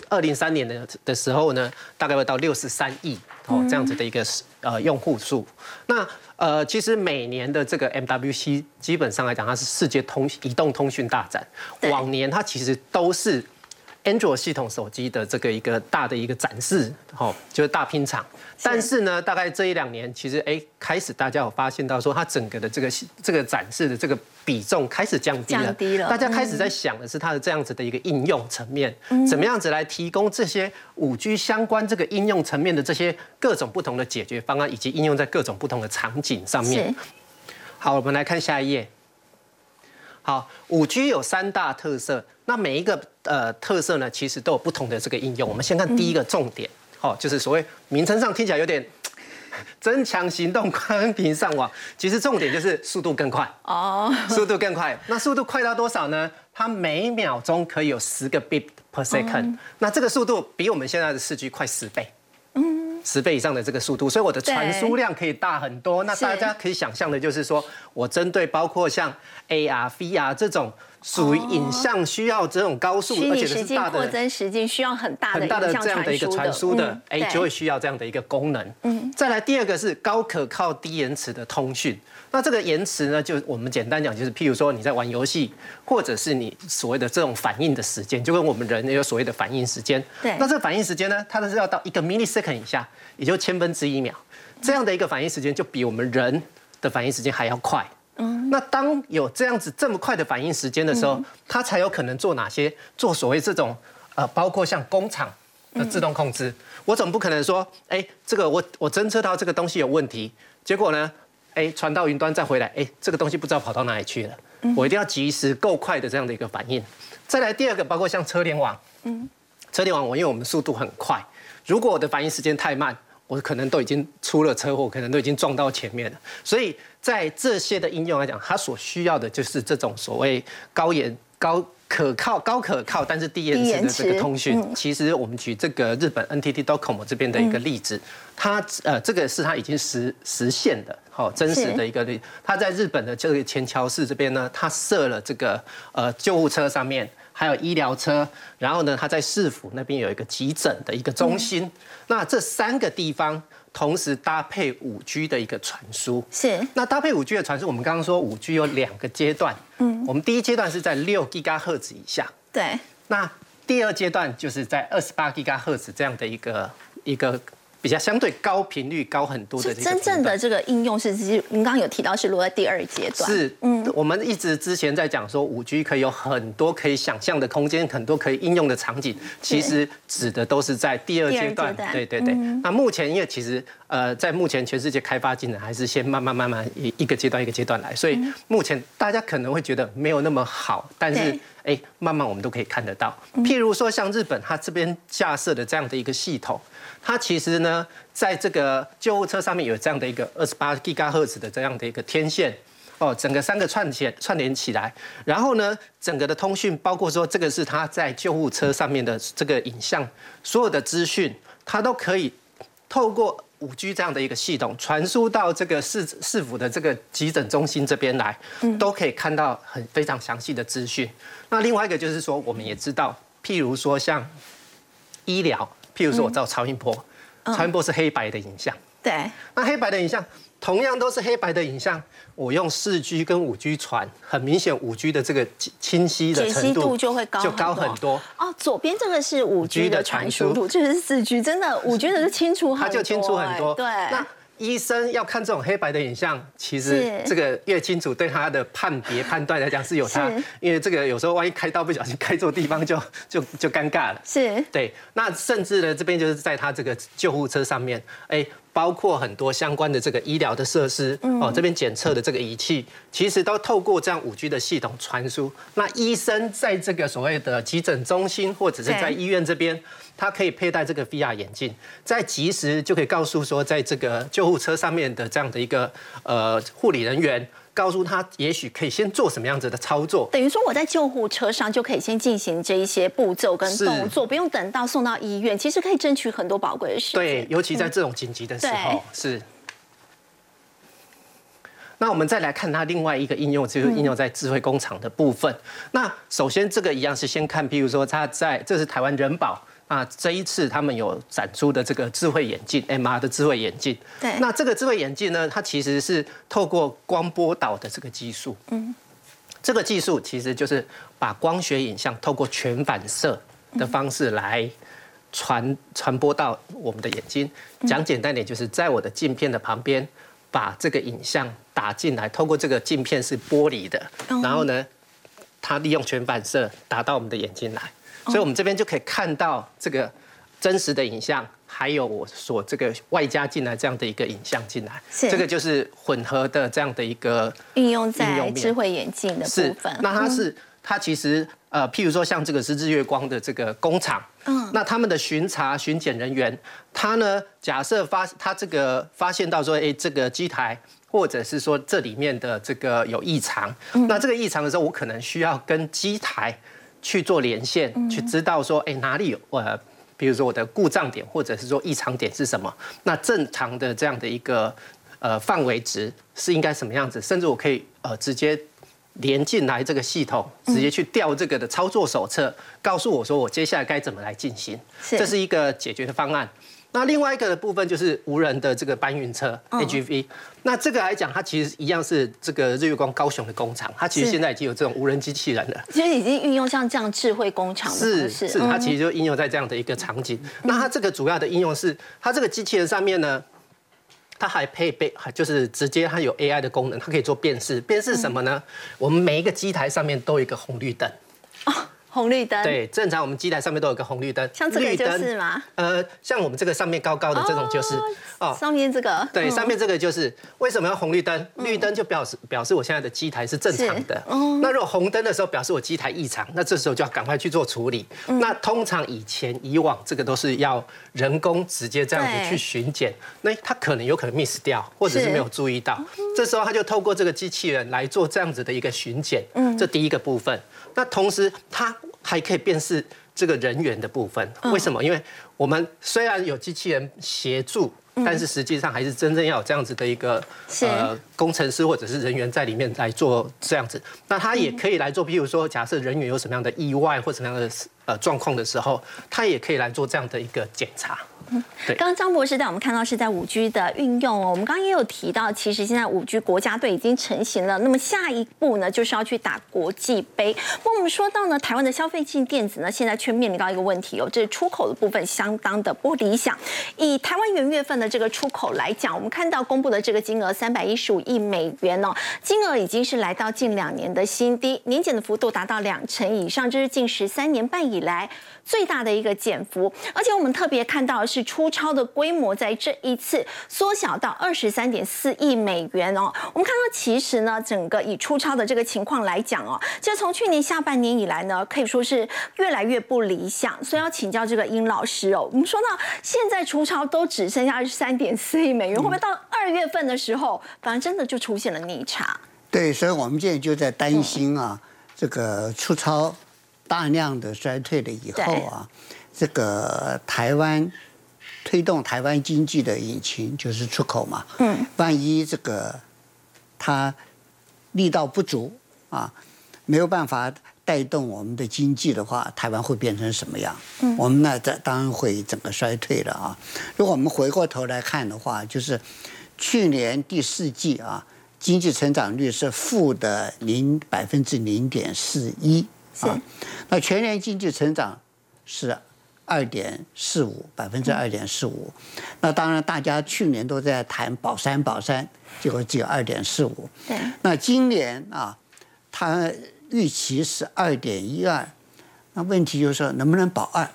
[0.09, 3.17] 二零三年的的时候呢，大概会到六十三亿。
[3.47, 4.25] 哦，这样子的一个
[4.61, 5.45] 呃用户数，
[5.85, 11.45] 那呃其实每年的这个 MWC 基本上来讲，它是世界通移动通讯大展。
[11.91, 13.43] 往年它其实都是
[14.06, 18.26] Android 系统手机的这个一个大的一个展示，哦，就是大拼场。
[18.62, 22.89] 但是呢，大概这一两年，其实哎，开始大家有发现到说，它整个的这个
[23.22, 25.63] 这个展示的这个比重开始降低了。
[25.63, 26.08] 降低了。
[26.08, 28.96] 大家开始在想的是它的这样子的一个应用层面，
[29.28, 36.94] 怎么样子来提供这些五 G 相关这个应用层面的这些各种不同的解决方案，以及应用在各种不同的场景上面。
[37.80, 38.88] 好，我们来看下一页。
[40.22, 45.49] 好，五 G 有三大特色，那每一个呃特色呢，其实都有不同的这个应用。
[45.49, 46.69] 我们先看第一个重点。
[47.01, 48.84] 哦，就是所谓名称上听起来有点
[49.79, 54.97] 增强行动宽频上网，其实重点就是速度更快哦，速度更快。
[55.05, 56.31] 那速度快到多少呢？
[56.51, 62.12] 它每秒钟可以有十个 bit per second，那这个速度比我们现在的四 G 快十倍，
[62.53, 66.03] 嗯，十倍以上的这个速度，所以我的传输量可以大很多。
[66.05, 69.13] 那大家可以想象的就是说，我针对包括像
[69.49, 70.73] AR、VR 这种。
[71.06, 78.74] 属于影像需要这种高速，而且是大的扩增时间需要很大的很大的这样的一个传输的，哎，就会需要这样的一个功能。
[78.82, 81.98] 嗯，再来第二个是高可靠、低延迟的通讯。
[82.32, 85.54] 那这个延迟呢，就我们简单讲，就是譬如说你在玩游戏，
[85.86, 90.04] 或者是你所谓的这种反应的时间，就跟我们人有所谓的反应时间。
[90.24, 90.36] 对。
[90.39, 94.12] 那这个反应时间呢，它都是要到一个 millisecond 以下，也就千分之一秒，
[94.60, 96.41] 这样的一个反应时间就比我们人
[96.82, 97.86] 的反应时间还要快。
[98.17, 102.73] 嗯，那当有这样子这么快的反应时间的时候，它才有可能做哪些？
[102.97, 103.75] 做所谓这种
[104.15, 105.30] 呃，包括像工厂
[105.73, 106.54] 的自动控制。
[106.86, 110.32] 我总不可能说，哎，这个我我侦测到这个东西有问题，
[110.63, 111.12] 结果呢，
[111.56, 114.38] 哎，传到云端再回来，哎，这个东西不知道跑到哪里去了。
[114.75, 116.82] 我一定要及时够快的这样的一个反应。
[117.28, 119.28] 再来第二个，包括像车联网，嗯，
[119.71, 121.21] 车联网我因为我们速度很快，
[121.65, 122.97] 如果我的反应时间太慢。
[123.27, 126.19] 我可能都已经出了车祸，可能都已经撞到前面了。
[126.43, 134.63] 所以在这些的应用来讲，它所需要的就是这种所谓高延、高可靠、高可靠，但是低延迟的这个通讯。
[134.75, 137.99] 其实我们举这个日本 NTT Docomo 这边的一个例子，
[138.35, 142.23] 它呃这个是它已经实实现的，好真实的一个例子。
[142.43, 147.09] 它在日本的这个前桥市这边呢，它设了这个呃救护车上面。
[147.38, 148.26] 还有医疗车，
[148.58, 151.69] 然后呢，他在市府那边有一个急诊的一个中心。
[152.08, 153.41] 那这三个地方
[153.74, 156.24] 同时搭配五 G 的一个传输。
[156.32, 156.65] 是。
[156.76, 159.54] 那搭配五 G 的传输，我们刚刚说五 G 有两个阶段。
[159.80, 160.06] 嗯。
[160.08, 162.32] 我们第一阶段是在六 g 赫兹以下。
[162.54, 162.80] 对。
[163.10, 163.30] 那
[163.67, 166.71] 第二阶段就是在二十八 g 赫兹这样的一个
[167.04, 167.38] 一个。
[167.86, 173.30] 比较相对高频率高很多的，真正的这个应用是，其实您刚刚有提到是落在第二阶段。
[173.30, 181.76] 是，嗯，我们一直之前在讲说五 G 可以有很多可以想象的空间，很多可以应用的场景，其实指的都是在第二阶段。
[181.93, 182.34] 对对对。
[182.63, 193.15] 那目前因为其实呃，在目前全世界开发进程还是先慢慢慢慢一一个阶段一个阶段来，所以目前大家可能会觉得没有那么好，但是哎，慢慢我们都可以看得到。
[193.43, 196.60] 譬如说像日本，它这边架设的这样的一个系统。
[197.08, 202.58] 它其实呢，在这个救护车上面有这样的一个二十八 G 赫兹的这样的一个天线，
[202.98, 204.91] 哦，整个三个串起串联起来，
[205.24, 210.10] 然后呢，整个的通讯，包括说这个是它在救护车上面的这个影像，
[210.44, 211.32] 所有的资讯，
[211.63, 212.34] 它都可以
[212.89, 218.36] 透过五 G 这样的一个系统传输到这个市市府的这个急诊中心这边来，
[218.80, 221.08] 都可以看到很非常详细的资讯。
[221.50, 224.28] 那另外一个就是说，我们也知道，譬如说像
[225.26, 225.70] 医疗。
[225.95, 226.93] 譬如说，我照超音波，
[227.45, 228.75] 超音波是黑白的影像。
[229.01, 229.31] 对。
[229.53, 230.23] 那黑白的影像，
[230.60, 232.01] 同样都是黑白的影像，
[232.34, 235.45] 我用四 G 跟五 G 传，很明显五 G 的这个
[235.79, 238.19] 清晰的程度就会高就高很多。
[238.38, 242.88] 哦，左边这个是五 G 的传输度，这是四 G，真的五 G 的是清楚很多。
[242.88, 243.73] 它就清楚很多。
[243.75, 243.86] 对。
[243.86, 244.25] 那
[244.58, 254.22] 医生要看这种黑白的影像，其实这个越清楚，对他的判别判断来讲是有差，因为这个有时候万一开刀不小心开错地方， 就就就尴尬了。
[254.24, 254.94] 是，对。
[255.13, 258.46] 那甚至呢，这边就是在他这个救护车上面，哎。
[258.76, 265.50] 包括很多相关的这个医疗的设施哦，这边检测的这个仪器，其实都透过这样五 G 的系统传输。
[265.76, 269.82] 那医生在这个所谓的急诊中心或者是在医院这边，
[270.17, 271.73] 他可以佩戴这个 VR 眼镜，
[272.04, 275.91] 在及时就可以告诉说，在这个救护车上面的这样的一个
[276.23, 277.47] 呃护理人员。
[277.75, 287.19] 告诉他，也许可以先做什么样子的操作，等于说我在救护车上就可以先进行这一些步骤跟动作，不用等到送到医院，其实可以争取很多宝贵的时间。
[287.19, 289.41] 对，尤其在这种紧急的时候，是。
[291.97, 295.54] 那我们再来看它另外一个应用，就是应用在智慧工厂的部分。
[295.91, 299.62] 那首先这个一样是先看，譬如说它在，这是台湾人保。
[299.88, 303.98] 那这一次他们有展出的这个智慧眼镜，MR 的智慧眼镜。
[304.19, 304.39] 对。
[304.39, 308.56] 那这个智慧眼镜呢，它其实是透过光波导的这个技术。
[308.71, 308.93] 嗯。
[309.62, 310.86] 这个技术其实就是
[311.17, 313.39] 把光学影像透过全反射，
[313.74, 314.69] 的方式来
[315.32, 317.50] 传传播到我们的眼睛。
[317.88, 320.08] 讲简单点，就是在我的镜片的旁边，
[320.52, 324.00] 把这个影像打进来，透过这个镜片是玻璃的，
[324.43, 324.86] 然后呢，
[325.62, 327.82] 它利用全反射打到我们的眼睛来，
[328.25, 330.11] 所以我们这边就可以看到这个
[330.59, 339.97] 真实的影像，还有我所这个外加进来这样的一个影像进来，这个就是混合的这样的一个运用在智慧眼镜的部分。
[340.01, 344.23] 那它是它其实呃，譬如说像这个是日月光的这个工厂。
[344.47, 346.55] 嗯，那他们的巡查巡检人员，
[346.93, 353.75] 他呢，假设发他这个发现到说，哎，这个机台或者是说这里面的这个有异常，
[354.07, 356.55] 那这个异常的时候，我可能需要跟机台
[357.06, 359.80] 去做连线，去知道说，哎，哪里有呃，
[360.18, 362.74] 比如说我的故障点或者是说异常点是什么？
[363.04, 364.76] 那正常的这样的一个
[365.20, 367.22] 呃范围值是应该什么样子？
[367.22, 368.60] 甚至我可以呃直接。
[369.20, 374.78] 连进来这个系统，直接去调这个的操作手册，告诉我说我接下来该怎么来进行，
[375.10, 376.50] 这是一个解决的方案。
[376.95, 380.25] 那另外一个的部分就是无人的这个搬运车 AGV。
[380.63, 385.84] 那这个来讲，它其实一样是这个日月光高雄的工厂，它其实现在已经有这种无人机器人了。
[385.91, 390.39] 其实已经运用像这样智慧工厂是是，它其实就应用在这样的一个场景。
[390.63, 393.43] 那它这个主要的应用是，它这个机器人上面呢。
[394.38, 397.79] 它还配备，就是直接它有 AI 的功能，它可以做辨识。
[397.79, 398.62] 辨识什么呢？
[398.97, 401.10] 我们每一个机台上面都有一个红绿灯。
[402.15, 405.62] 红绿灯对，正常我们机台上面都有个红绿灯，像这个就是吗？
[405.75, 407.93] 呃，像我们这个上面高高的这种就是
[408.39, 411.45] 哦，上面这个对，上面这个就是为什么要红绿灯？
[411.56, 414.15] 绿灯就表示表示我现在的机台是正常的。
[414.28, 418.06] 哦，那如果红灯的时候表示我机台异常，那这时候就要赶快去做处理。
[418.28, 426.01] 那通常以前以往这个都是要人工直接这样子去巡检，那他可能有可能 miss 掉，或者是没有注意到，
[426.34, 429.43] 这时候他就透过这个机器人来做这样子的一个巡检。
[429.56, 430.58] 嗯，这第一个部分。
[430.95, 433.05] 那同时它还可以辨识
[433.36, 435.03] 这个人员的部分，为什么？
[435.03, 435.21] 因为
[435.58, 440.41] 我们虽然有机器人协助，但是实际上还是真正要有这样子的一个
[440.81, 444.02] 呃工程师或者是人员在里面来做这样子。
[444.28, 447.69] 那他也可以来做，譬如说，假设人员有什么样的意外或什么样的
[448.06, 451.19] 呃状况的时候，他也可以来做这样的一个检查。
[451.86, 457.78] 刚刚张博士带我们看到是在五 G 的运用哦，我们刚刚也有提到，其实现在五 G 国家队已经成型了。
[457.78, 460.52] 那么下一步呢，就是要去打国际杯。
[460.82, 466.58] 不过我们说到呢，台湾的消费性电子呢，现在却面临到一个问题哦，这出口的部分相当的不理想。
[466.98, 478.29] 以台湾元月份的这个出口来讲，我们看到公布的这个金额三百一十五一美元哦，金额已经是来到近两年的新低，年减的幅度达到两成以上，这是近十三年半以来。
[478.65, 486.34] 最大的一个减幅，而且我们特别看到的是出超的规模在这一次缩小到二十三点四亿美元哦。
[486.51, 493.71] 我们看到其实呢，整个以出超的这个情况来讲哦，就从去年下半年以来呢，可以说是越来越不理想。
[493.84, 495.88] 所以要请教这个殷老师哦，我们说到
[496.23, 502.36] 现在出超都只剩下二十三点四亿美元，会不会到二月份的时候，反而真的就出现了逆差？
[502.71, 504.80] 对，所以我们现在就在担心啊，
[505.15, 506.36] 这个出超。
[506.88, 508.88] 大量的衰退了以后啊，
[509.36, 510.91] 这个台湾
[511.63, 514.45] 推动台湾经济的引擎就是出口嘛。
[514.60, 514.86] 嗯。
[514.98, 516.00] 万一这个
[516.78, 517.13] 它
[517.93, 518.71] 力道不足
[519.10, 519.34] 啊，
[519.86, 523.76] 没有办法带动我们的经济的话，台湾会变成什么样？
[524.02, 524.15] 嗯。
[524.17, 526.58] 我们那这当然会整个衰退了啊。
[526.95, 529.02] 如果我们回过头来看的话，就是
[529.58, 531.26] 去年第四季啊，
[531.60, 535.88] 经济成长率是负的零百分之零点四一。
[536.21, 536.39] 啊，
[536.89, 538.19] 那全年经济成长
[538.65, 538.97] 是
[539.45, 541.91] 二点四五百分之二点四五，
[542.41, 545.28] 那当然大家去年都在谈保三保三，
[545.62, 546.89] 结果只有二点四五。
[547.08, 548.58] 对，那今年啊，
[549.12, 549.51] 它
[549.91, 551.67] 预期是二点一二，
[552.34, 553.88] 那问题就是说能不能保二？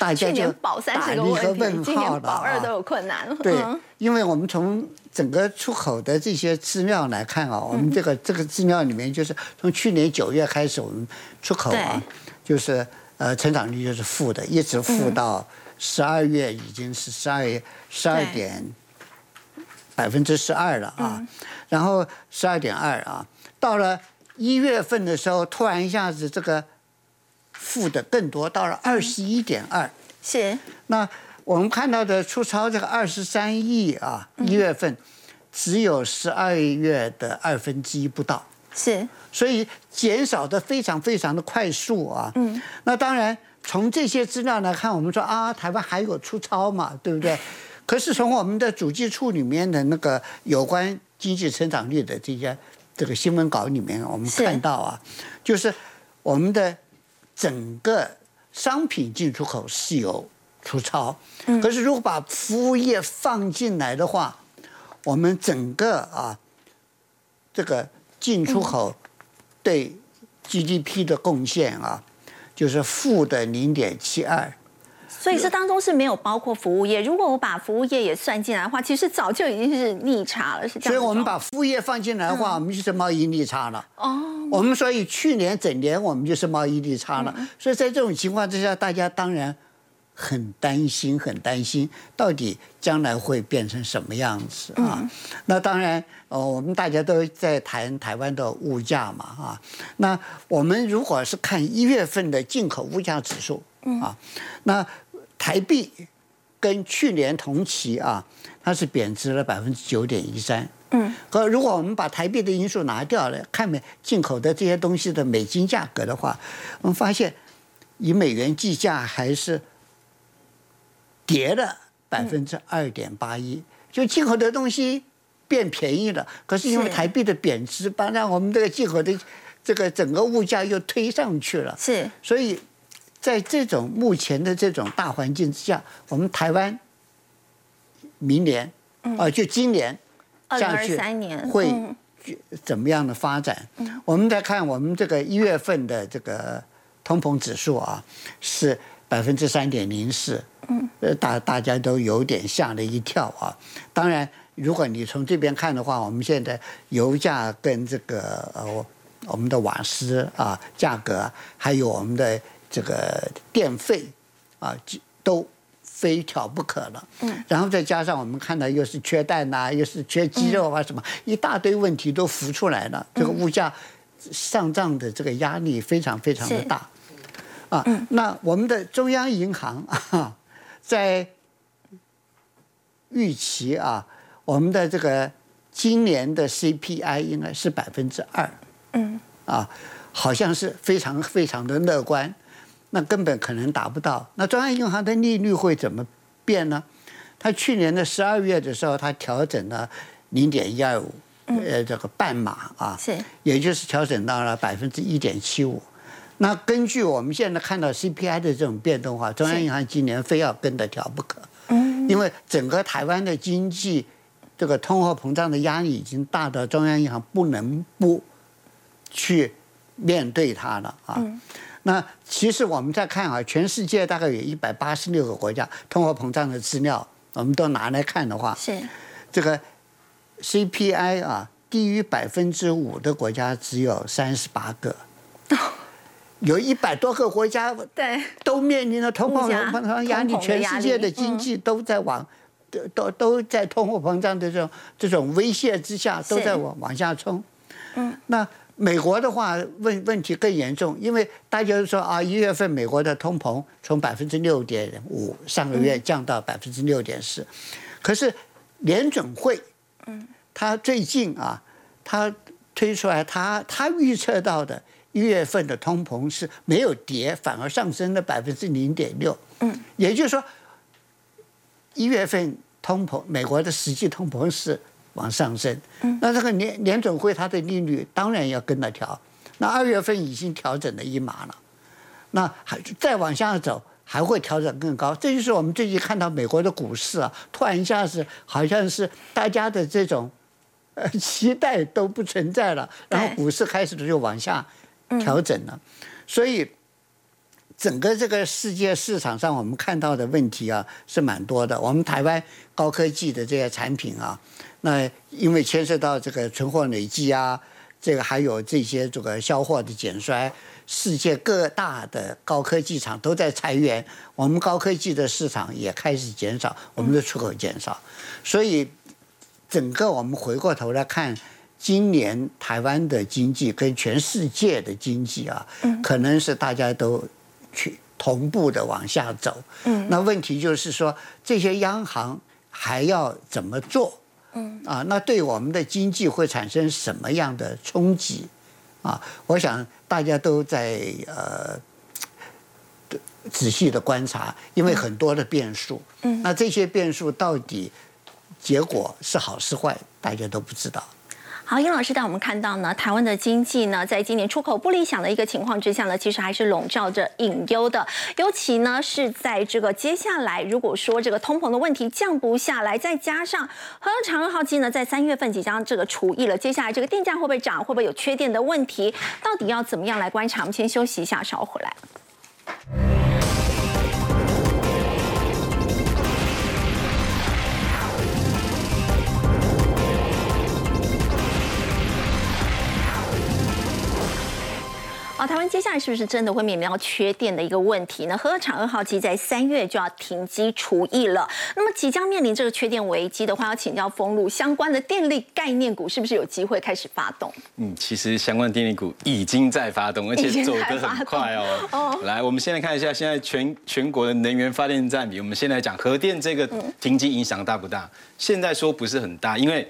[0.00, 3.36] 大家就 打一个问号了保二都有困难。
[3.38, 3.54] 对，
[3.98, 11.06] 因为我们从整个出口的这些资料来看啊，我们这个这个资料里面就是从去年九月开始，我们
[11.40, 12.02] 出口啊，
[12.44, 12.84] 就是
[13.16, 15.46] 呃成长率就是负的，一直负到
[15.78, 18.62] 十二月已经是十二月十二点
[19.94, 21.24] 百分之十二了啊，
[21.68, 23.24] 然后十二点二啊，
[23.60, 24.00] 到了
[24.36, 26.64] 一月份的时候，突然一下子这个。
[27.56, 29.88] 负的更多，到了二十一点二。
[30.20, 30.58] 是。
[30.88, 31.08] 那
[31.44, 34.96] 我们看到的出超这个二十三亿啊，一月份
[35.52, 38.44] 只有十二月的二分之一不到。
[38.74, 39.06] 是。
[39.30, 42.32] 所以减少的非常非常的快速啊。
[42.34, 42.60] 嗯。
[42.84, 47.38] 那当然，从这些资料来看，我们说啊，台湾还有出超嘛，对不对？
[47.86, 52.56] 可是从我们的主计处里面的那个有关经济成长率的这些
[52.96, 55.00] 这个新闻稿里面，我们看到啊，
[55.42, 55.72] 就是
[56.22, 56.76] 我们的。
[57.36, 58.08] 整个
[58.52, 60.24] 商品进出口是有
[60.64, 61.14] 出超，
[61.62, 64.38] 可是如果把服务业放进来的话，
[65.04, 66.38] 我们整个啊，
[67.52, 67.86] 这个
[68.18, 68.94] 进出口
[69.62, 69.94] 对
[70.48, 72.02] GDP 的贡献啊，
[72.56, 74.52] 就是负的零点七二。
[75.06, 77.00] 所以这当中是没有包括服务业。
[77.02, 80.92] 如果我把服务业也算进来的话，其实早就已经是逆差了，是这样。
[80.92, 83.86] 所以我们把服务业放进来的话，我们就是贸易逆差了。
[83.96, 84.20] 哦。
[84.50, 87.34] 我们所以去年整年我们就是贸易逆差了。
[87.58, 89.54] 所以在这种情况之下，大家当然。
[90.16, 95.10] 很担心，很担心，到底将来会变成什么样子啊？
[95.46, 99.60] 那当然，呃，我们大家都在谈台湾的物价嘛，啊，
[99.96, 103.60] 那我们如果是看一月份的进口物价指数
[104.00, 104.16] 啊，
[104.62, 104.86] 那
[105.36, 105.90] 台币
[106.60, 108.24] 跟去年同期啊，
[108.62, 110.68] 它是贬值了百分之九点一三。
[110.90, 116.38] 嗯，和如果我们把台币的因素拿掉了，看美进口的这些东西的美金价格的话，
[116.82, 117.34] 我们发现
[117.98, 119.60] 以美元计价还是。
[121.26, 125.02] 跌了百分之二点八一，就进口的东西
[125.48, 126.26] 变便宜了。
[126.46, 129.18] 可是因为台币的贬值，把让我们这个进口的
[129.62, 131.76] 这个整个物价又推上去了。
[131.78, 132.60] 是，所以
[133.20, 136.78] 在这种目前的这种大环境之下，我们台湾
[138.18, 138.70] 明年
[139.18, 139.98] 啊，就今年
[140.48, 141.72] 二零二三年会
[142.62, 143.66] 怎么样的发展？
[144.04, 146.62] 我们再看我们这个一月份的这个
[147.02, 148.04] 通膨指数啊，
[148.40, 150.44] 是百分之三点零四。
[150.68, 153.56] 嗯，呃，大大家都有点吓了一跳啊。
[153.92, 156.58] 当然，如果你从这边看的话，我们现在
[156.90, 158.86] 油价跟这个呃
[159.26, 164.04] 我们的瓦斯啊价格，还有我们的这个电费
[164.58, 164.76] 啊，
[165.22, 165.46] 都
[165.82, 167.08] 非挑不可了。
[167.20, 173.06] 嗯，然后再加上我们看到又是缺蛋呐，又是缺鸡肉啊，什么一大堆问题都浮出来了。
[173.14, 173.72] 这个物价
[174.18, 176.88] 上涨的这个压力非常非常的大。
[177.70, 180.36] 啊，那我们的中央银行啊。
[180.84, 181.26] 在
[183.08, 184.06] 预期啊，
[184.44, 185.30] 我们的这个
[185.72, 188.50] 今年的 CPI 应该是百分之二，
[188.92, 189.68] 嗯，啊，
[190.12, 192.34] 好像是非常非常的乐观，
[192.90, 194.28] 那根本可能达不到。
[194.34, 196.06] 那中央银行的利率会怎么
[196.44, 196.84] 变呢？
[197.38, 199.88] 它去年的十二月的时候，它调整了
[200.30, 201.14] 零点一二五，
[201.46, 205.82] 呃，这个半码啊，是，也就是调整到了百分之一点七五。
[206.38, 211.40] 那根据我们现在看到 CPI 的这种变动的话，中央银行今年非要跟着调不可。
[211.68, 214.04] 嗯，因为整个台湾的经济
[214.58, 218.22] 这个通货膨胀的压力已经大到中央银行不能不
[219.10, 219.54] 去
[219.96, 221.22] 面对它了啊。
[221.84, 228.82] 那其实我们再看啊，全世界大概有一百八十六个国家通货膨胀的资料，我们都拿来看的话，是
[229.30, 229.60] 这个
[230.40, 234.96] CPI 啊低于百分之五的国家只有三十八个。
[236.44, 242.26] 有一百多个国家，对，都面临着通货膨胀压力，全世界的经济都在往，
[242.70, 247.42] 都都都在通货膨胀的这种这种威胁之下，都在往往下冲。
[247.94, 257.46] 嗯，那美国的话问问题更严重，因为大家都说啊，一月份美国的通膨从百分之六点五上个月降到百分之六点四，
[258.02, 258.32] 可是
[258.80, 259.58] 联准会，
[260.06, 261.62] 嗯，他最近啊，
[262.04, 262.34] 他
[262.74, 264.82] 推出来他他预测到的。
[265.14, 269.36] 一月份的通膨是没有跌，反而上升了百分之零点六。
[269.60, 270.42] 嗯，也就是说，
[271.94, 274.78] 一月份通膨，美国的实际通膨是
[275.12, 275.80] 往上升。
[276.00, 279.18] 嗯，那这个联联准会它的利率当然要跟着调。
[279.58, 281.54] 那二月份已经调整了一码了，
[282.32, 285.14] 那还再往下走还会调整更高。
[285.14, 290.28] 这就是我们最近看到美国的股市啊，突然一下子好像是大家的这种
[290.94, 294.66] 呃期待都不存在了，然后股市开始就往下。
[295.20, 295.78] 调整了，
[296.26, 296.68] 所以
[297.76, 301.78] 整个这个世界市场上，我们看到的问题啊是蛮多的。
[301.80, 302.42] 我们台湾
[302.74, 304.38] 高科技的这些产品啊，
[304.80, 307.60] 那因为牵涉到这个存货累积啊，
[308.00, 310.50] 这个还有这些这个销货的减衰，
[310.86, 318.00] 世界各大的高科技厂都在裁员，我们高科技的市场也开始减少，我们的出口减少，
[318.42, 318.88] 所以
[319.68, 321.36] 整个我们回过头来看。
[321.84, 325.66] 今年台湾的经济跟全世界的经济啊，
[326.02, 327.22] 可能是大家都
[327.74, 329.62] 去同步的往下走。
[329.84, 334.18] 嗯，那问题就是说，这些央行还要怎么做？
[334.54, 338.46] 嗯，啊，那对我们的经济会产生什么样的冲击？
[339.02, 341.78] 啊，我想大家都在呃
[343.50, 346.00] 仔细的观察，因为很多的变数。
[346.22, 347.92] 嗯，那这些变数到底
[348.58, 351.06] 结果是好是坏，大家都不知道。
[351.74, 358.06] 好，殷老师带我们看到呢，台湾的经济呢，在今年出口不理想的一个情况之下呢，其实还是笼罩着隐忧的。
[358.36, 363.68] 尤其呢，是在这个接下来，如果说这个通膨的问题降不下来，再加上
[363.98, 369.12] 和长二号机呢，在三月份即将这个除役了，接下来这个电价会不会涨，会不会有缺电的问题，
[369.42, 370.60] 到底要怎么样来观察？
[370.60, 373.33] 我们先休息一下，稍后回来。
[385.46, 388.36] 台湾接下来是不是真的会面临到缺电的一个问题呢？
[388.36, 397.52] 核厂二号机在三月就要停机除役了，那么即将面临这个缺电危机的话，要请教封路相关的电力概念股是不是有机会开始发动？
[397.76, 401.88] 嗯，其实相关电力股已经在发动，而且走得很快哦。
[401.92, 405.38] 哦，来，我们先来看一下现在全全国的能源发电占比。
[405.40, 406.66] 我们先来讲核电这个
[407.00, 408.08] 停机影响大不大？
[408.38, 409.86] 现在说不是很大，因为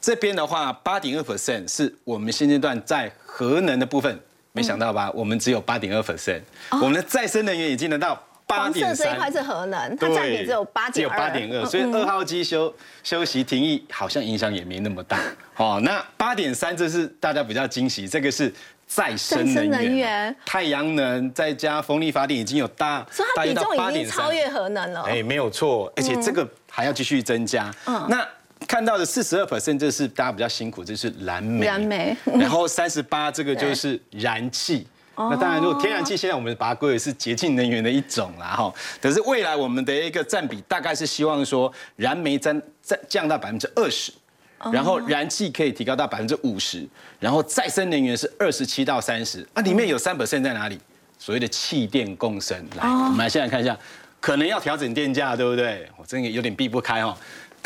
[0.00, 4.18] 这边的话八点二 percent 是我们现阶段在核能的部分。
[4.56, 5.10] 没想到吧？
[5.12, 6.40] 我们只有八点二 percent，
[6.70, 9.06] 我们的再生能源已经能到八点三。
[9.06, 15.18] 这一块是核能，它占比只有八点只有八点二，所以二号机休休息停役好像影响也没那么大。
[15.56, 18.50] 哦，那八点三这是大家比较惊喜，这个是
[18.86, 25.02] 再生能源，太阳能再加风力发电已经有大，所以它比重已经超越核能了。
[25.02, 27.70] 哎，没有错，而且这个还要继续增加。
[27.84, 28.26] 嗯，那。
[28.66, 31.66] 看到的四十二 percent，这是大家比较辛苦，这是燃煤。
[31.66, 32.16] 燃煤。
[32.38, 34.86] 然后三十八，这个就是燃气。
[35.18, 38.70] 那当然，如果天然气现在我们把它归为是洁净能源的一种啦，哈。
[39.00, 44.12] 可是未来我们的一个占比大概是希望说，燃煤占占降到百分之二十，
[44.70, 46.86] 然后燃气可以提高到百分之五十，
[47.18, 49.46] 然后再生能源是二十七到三十。
[49.54, 50.78] 啊，里面有三 percent 在哪里？
[51.18, 52.54] 所谓的气电共生。
[52.76, 53.74] 来，我们来现在看一下，
[54.20, 55.88] 可能要调整电价，对不对？
[55.96, 57.16] 我真的有点避不开哈。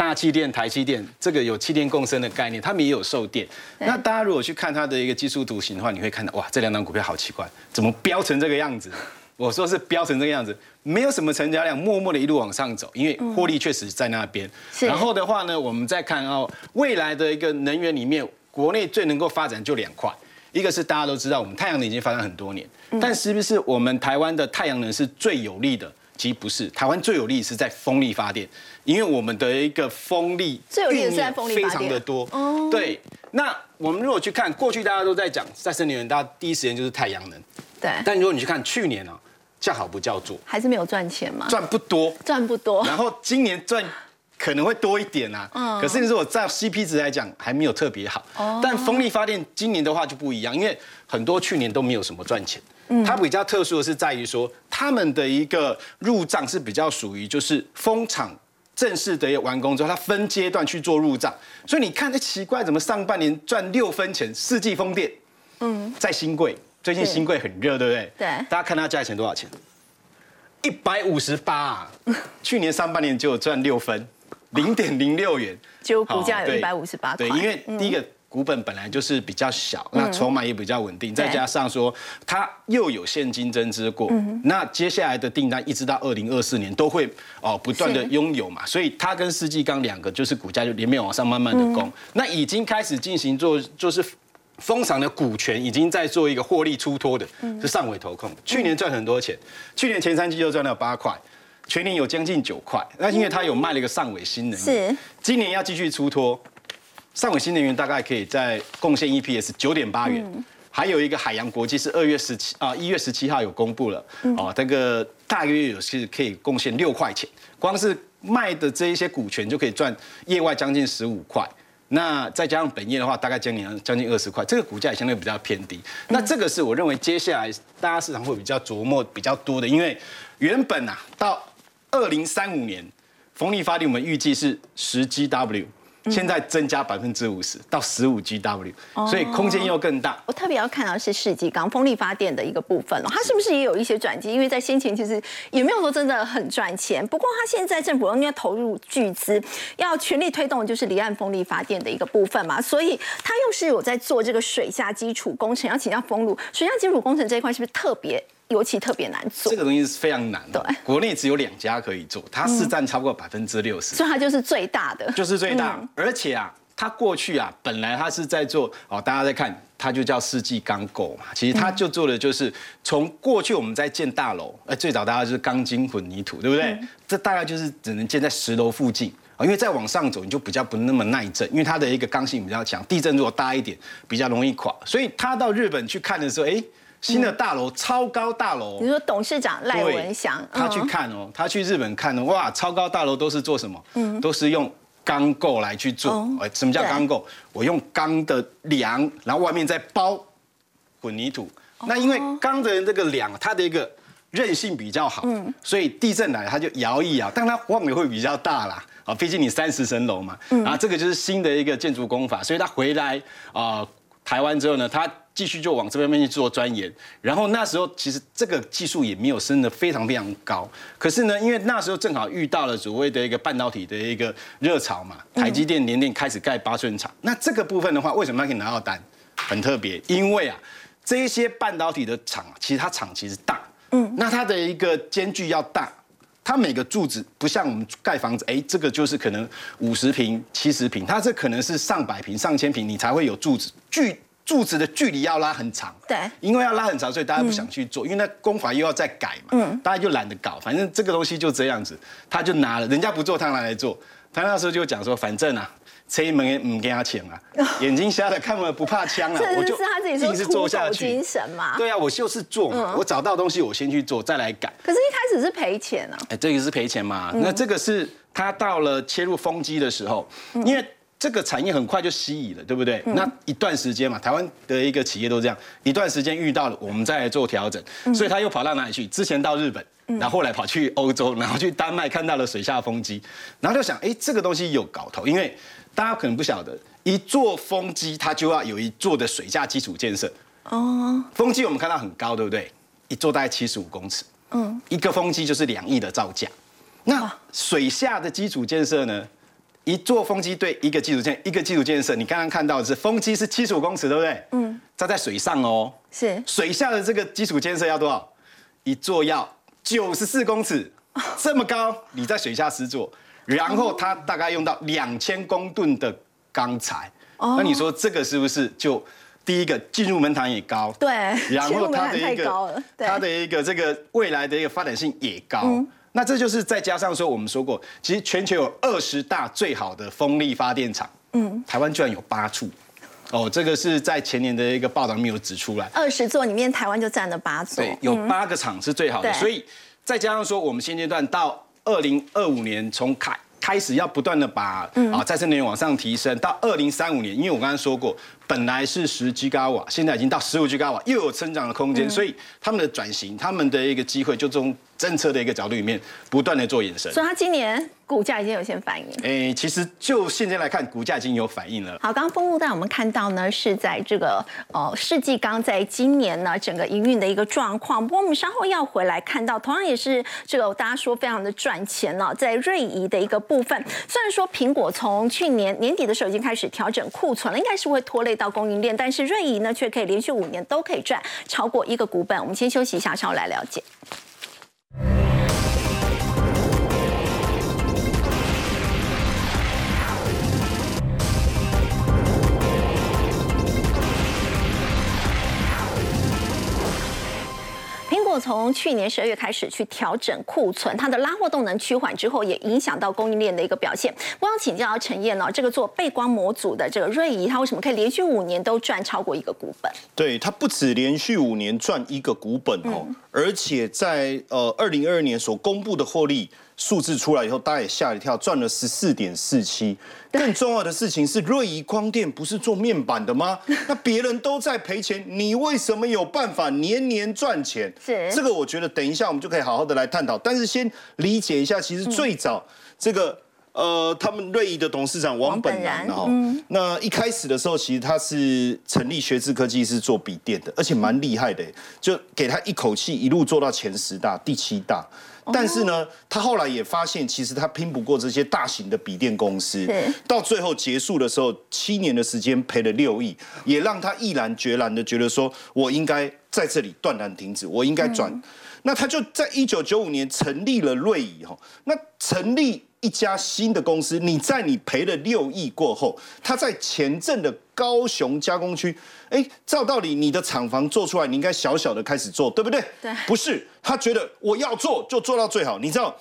[0.01, 3.46] 大气电、台气电，这个有气电共生的概念，他们也有售电。
[3.80, 8.90] 那大家如果去看它的一个技术图形的话，你会看到，哇，这两档股票好奇怪，怎么飙成这个样子？
[9.36, 14.51] 我说是飙成这个样子，没有什么成交量，默默的一路往上走，因为获利确实在那边。
[14.80, 20.11] 然后的话呢，我们再看哦，未来的一个能源里面，国内最能够发展就两块，
[20.53, 22.66] 一个是大家都知道，我们太阳能已经发展很多年，
[22.98, 25.92] 但是不是我们台湾的太阳能是最有利的？
[26.16, 28.46] 其实不是，台湾最有利是在风力发电，
[28.85, 32.26] 因为我们的一个风力最有利是在风力非常的多。
[32.33, 33.01] 哦，对。
[33.33, 37.43] 那我们如果去看过去，大家都在讲再生能源，大家第一时间就是太阳能。
[37.81, 37.91] 对。
[38.05, 39.12] 但如果你去看去年呢，
[39.61, 41.47] 叫好不叫座，还是没有赚钱嘛？
[41.49, 42.85] 赚不多，赚不多。
[42.85, 43.85] 然后今年赚
[44.37, 45.49] 可能会多一点啊。
[45.55, 45.81] 嗯。
[45.81, 48.24] 可是如果在 CP 值来讲，还没有特别好。
[48.37, 48.61] 哦。
[48.62, 50.76] 但风力发电今年的话就不一样，因为
[51.07, 52.61] 很多去年都没有什么赚钱。
[53.07, 58.37] 它比较特殊的是在于说，他们的一个入账是比较属于就是风场
[58.81, 61.31] 正式的完工之后，它分阶段去做入账。
[61.66, 64.35] 所以你看，这奇怪，怎么上半年赚六分钱？
[64.35, 65.12] 世纪风电，
[65.59, 68.12] 嗯，在新贵，最近新贵很热，对不对？
[68.16, 68.26] 对。
[68.49, 69.47] 大家看它价钱多少钱？
[70.62, 71.87] 一百五十八。
[72.43, 74.09] 去年上半年就有赚六分，
[74.53, 77.14] 零点零六元，就股价有一百五十八。
[77.14, 78.03] 对，因为第一个。
[78.31, 81.93] 股本本来就是比较小，那筹码也比较稳定，再加上说
[82.24, 84.09] 它又有现金增资过，
[84.45, 94.01] 那接下来的订单一直到二零二四年都会哦不断的拥有嘛，所以它跟世纪钢两个就是股价就连绵往上慢慢的攻，那已经开始进行做就是
[94.59, 97.26] 丰场的股权已经在做一个获利出脱的，
[97.61, 99.37] 是上尾投控，去年赚很多钱，
[99.74, 101.12] 去年前三季就赚了八块，
[101.66, 106.41] 全年有将近九块，那因为它有卖了一个上尾新能源，今年要继续出脱。
[107.14, 110.24] 上尾新能源大概可以在贡献 EPS 九点八元，
[110.70, 114.04] 还有一个海洋国际是二月十七啊一月十七号有公布了，
[114.38, 119.94] 哦，这个大约有是可以贡献六块钱，光是卖的这一些股权就可以赚
[120.26, 121.44] 业外将近十五块，
[121.88, 125.80] 那再加上本业的话，大概将近将近二十块，这个股价也相对比较偏低。
[126.08, 127.50] 那这个是我认为接下来
[127.80, 129.98] 大家市场会比较琢磨比较多的，因为
[130.38, 131.44] 原本啊到
[131.90, 132.86] 二零三五年
[133.34, 135.66] 风力发电我们预计是十 GW。
[136.07, 138.72] 现在增加百分之五十到十五 GW，
[139.09, 140.16] 所以空间又更大。
[140.26, 144.32] 我特别要看到是世纪港风力发电的一个部分了，它是不是也有一些转机？
[144.32, 145.20] 因为在先前其实
[145.51, 149.42] 也没有说真的很赚钱，不过它现在政府应该投入巨资，
[149.76, 155.70] 要全力推动就是离岸风力发电的一个部分嘛，所以它又是有在做这个水下基础工程。
[155.70, 158.22] 要请教风路，水下基础工程这一块是不是特别？
[158.51, 160.61] 尤其特别难做，这个东西是非常难的。
[160.66, 165.80] 对，国内只有两家可以做，它市占超过百分之六十，所以它就是最大的，就是最大。
[165.94, 171.26] 而且啊，它过去啊，本来它是在做哦，大家在看，它就叫世纪钢构嘛。
[171.34, 176.78] 其实它就做的就是从过去我们在建大楼，呃，最早大家就是钢筋混凝土，对不对？
[177.07, 179.12] 这大概就是只能建在十楼附近。
[179.42, 183.74] 因为再往上走你就比较不那么耐震，因为它的一个刚性比较强，地震如果大一点
[184.07, 186.62] 比较容易垮，所以他到日本去看的时候，哎，
[187.01, 193.82] 新的大楼超高大楼，你说董事长赖文祥他去看哦，他去日本看哦，哇，超高大楼都是做什么？
[193.94, 194.70] 嗯，都是用
[195.03, 196.28] 钢构来去做。
[196.40, 197.26] 哎，什么叫钢构？
[197.53, 200.22] 我用钢的梁，然后外面再包
[201.01, 201.51] 混凝土。
[201.86, 203.90] 那因为钢的这个梁，它的一个
[204.30, 205.26] 韧性比较好，
[205.62, 208.84] 所以地震来它就摇一摇，但它晃的会比较大啦。
[209.07, 213.20] 啊，毕竟你三十层楼嘛，啊，这个就是新的一个建筑工法，所以他回来
[213.53, 213.84] 啊
[214.25, 216.93] 台湾之后呢，他继续就往这边面去做钻研。
[217.21, 220.68] 然后那时候其实这个技术也没有升得非常非常高，
[220.99, 229.03] 可是呢，因为那时候正好遇到了所谓的一个半导体的一个热潮嘛，台积电、联电开始盖八寸厂，那这个部分的话，为什么他可以拿到单？
[229.37, 230.57] 很特别，因为啊。
[231.03, 233.61] 这一些半导体的厂，其实它厂其实大，
[233.91, 235.91] 嗯，那它的一个间距要大，
[236.51, 239.48] 它每个柱子不像我们盖房子，哎，这个就是可能
[239.78, 251.96] 五十平、七十平，它这可能是上百平、上千平，你才会有柱子，距柱子的距离要拉很长，对，因为要拉很长，所以大家不想去做，因为那工法又要再改嘛，嗯，大家就懒得搞，反正这个东西就这样子，
[252.28, 253.96] 他就拿了，人家不做，他拿来做，
[254.32, 255.70] 他那时候就讲说，反正啊。
[256.11, 257.40] 车门也唔给他钱啊，
[257.80, 261.76] 眼睛瞎了看了不怕枪啊，我就是他自己是做下去精神嘛。
[261.78, 264.70] 对啊，我就是做嘛，我找到东西我先去做，再来改。
[264.82, 266.18] 可是，一开始是赔钱啊。
[266.28, 267.30] 哎，这个是赔钱嘛？
[267.36, 270.28] 那这个是他到了切入风机的时候，
[270.66, 270.84] 因为
[271.21, 273.01] 这个产业很快就吸引了，对不对？
[273.07, 277.81] 那一段时间嘛，台湾的一个企业都这样，一段时间遇到了，我们再来做调整。
[278.14, 279.07] 所以他又跑到哪里去？
[279.07, 279.85] 之前到日本，
[280.18, 283.23] 然后后来跑去欧洲，然后去丹麦看到了水下风机，
[283.61, 285.57] 然后就想，哎，这个东西有搞头，因为。
[285.93, 290.33] 大家可能不晓得，一座风机它就要有一座的水下基础建设。
[290.62, 292.71] 哦，风机我们看到很高，对不对？
[293.09, 294.25] 一座大概七十五公尺。
[294.53, 296.49] 嗯，一个风机就是两亿的造价。
[297.03, 299.27] 那水下的基础建设呢？
[299.85, 304.45] 一座风机对一个基础建一个基础建设，你刚刚看到的是风机是七十五公尺，对不对？
[304.53, 305.93] 嗯，它在水上哦。
[306.11, 306.43] 是。
[306.47, 308.33] 水下的这个基础建设要多少？
[308.85, 309.49] 一座要
[309.83, 310.91] 九十四公尺，
[311.39, 313.11] 这么高，你在水下施作。
[313.47, 316.14] 然后它大概用到两千公吨的
[316.53, 319.03] 钢材，哦那你说这个是不是就
[319.45, 320.95] 第一个进入门槛也高？
[321.01, 321.11] 对，
[321.51, 325.85] 然后它的一个它的一个这个未来的一个发展性也高。
[326.12, 332.68] 那这就是再加上说，我们说过，其实全球有二十大最好的风力发电厂，嗯，台湾居然有八处，
[333.30, 339.64] 哦，这个是在前年的一个报道里面有指出来，二十座里面台湾就占了八座，对，有八个厂是最好的，所以
[340.04, 341.66] 再加上说我们现阶段到。
[341.82, 343.34] 二零二五年从开
[343.71, 357.12] 开始要不断的把啊再生能源往上提升，到二零三五年，因为我刚刚说过，本来是十 G 瓦，现在已经到十五 G 瓦，又有成长的空间，所以他们的转型，他们的一个机会，就从政策的一个角度里面不断的做延伸。
[357.12, 357.89] 所以，他今年。
[358.11, 361.92] 股价已经有些反应，哎，其实就现在来看，股价已经有反应了。
[362.02, 368.04] 好，刚刚风路带我们看到呢，是在这个呃世纪刚在今年呢整个营运的一个状况。
[368.04, 373.80] 不过我们稍后要回来看到，同样也是这个大家说非常的赚钱了，在瑞仪的一个部分。
[374.08, 382.36] 虽然说苹果从去年年底的时候已经开始调整库存了，应该是会拖累到供应链，但是瑞仪呢却可以连续五年都可以赚超过一个股本。
[382.40, 383.80] 我们先休息一下，稍后来了解。
[398.39, 404.14] 从去年十二月开始去调整库存，它的拉货动能趋缓之后，也影响到供应链的一个表现。
[404.39, 409.91] 我想请教陈燕呢，这个做背光模组的这个瑞仪，它为什么可以连续五年都赚超过一个股本？
[410.14, 416.51] 对，它不止连续五年赚一个股本哦，而且在呃二零二二年所公布的获利。
[416.81, 419.95] 数字出来以后，大家也吓一跳，赚了十四点四七。
[420.33, 423.59] 更重要的事情是，瑞仪光电不是做面板的吗？
[423.87, 427.93] 那别人都在赔钱，你为什么有办法年年赚钱？
[428.03, 430.39] 是这个，我觉得等一下我们就可以好好的来探讨。
[430.39, 432.64] 但是先理解一下，其实最早
[432.99, 433.39] 这个
[433.72, 436.26] 呃，他们瑞仪的董事长王本然哦，
[436.68, 441.62] 那一开始的时候，其实他是成立学智科技是做笔电的，而且蛮厉害的，
[442.01, 445.07] 就给他一口气一路做到前十大、第七大。
[445.53, 449.88] 但是呢，他后来也发现，其实他拼不过这些大型的笔电公司。
[450.26, 458.43] 到最后结束的时候，七年的时间赔了六亿，也让他毅然决然的觉得说，我应该在这里断然停止，我应该转。
[458.82, 461.59] 那他就在一九九五年成立了瑞仪哈。
[461.84, 468.96] 那成立一家新的公司，你在你赔了六亿过后，他在前镇的高雄加工区。
[469.30, 472.82] 哎，照道理你的厂房做出来，你应该小小的开始做，对不对？
[473.01, 475.78] 对，不是，他觉得我要做就做到最好。
[475.78, 476.14] 你知道，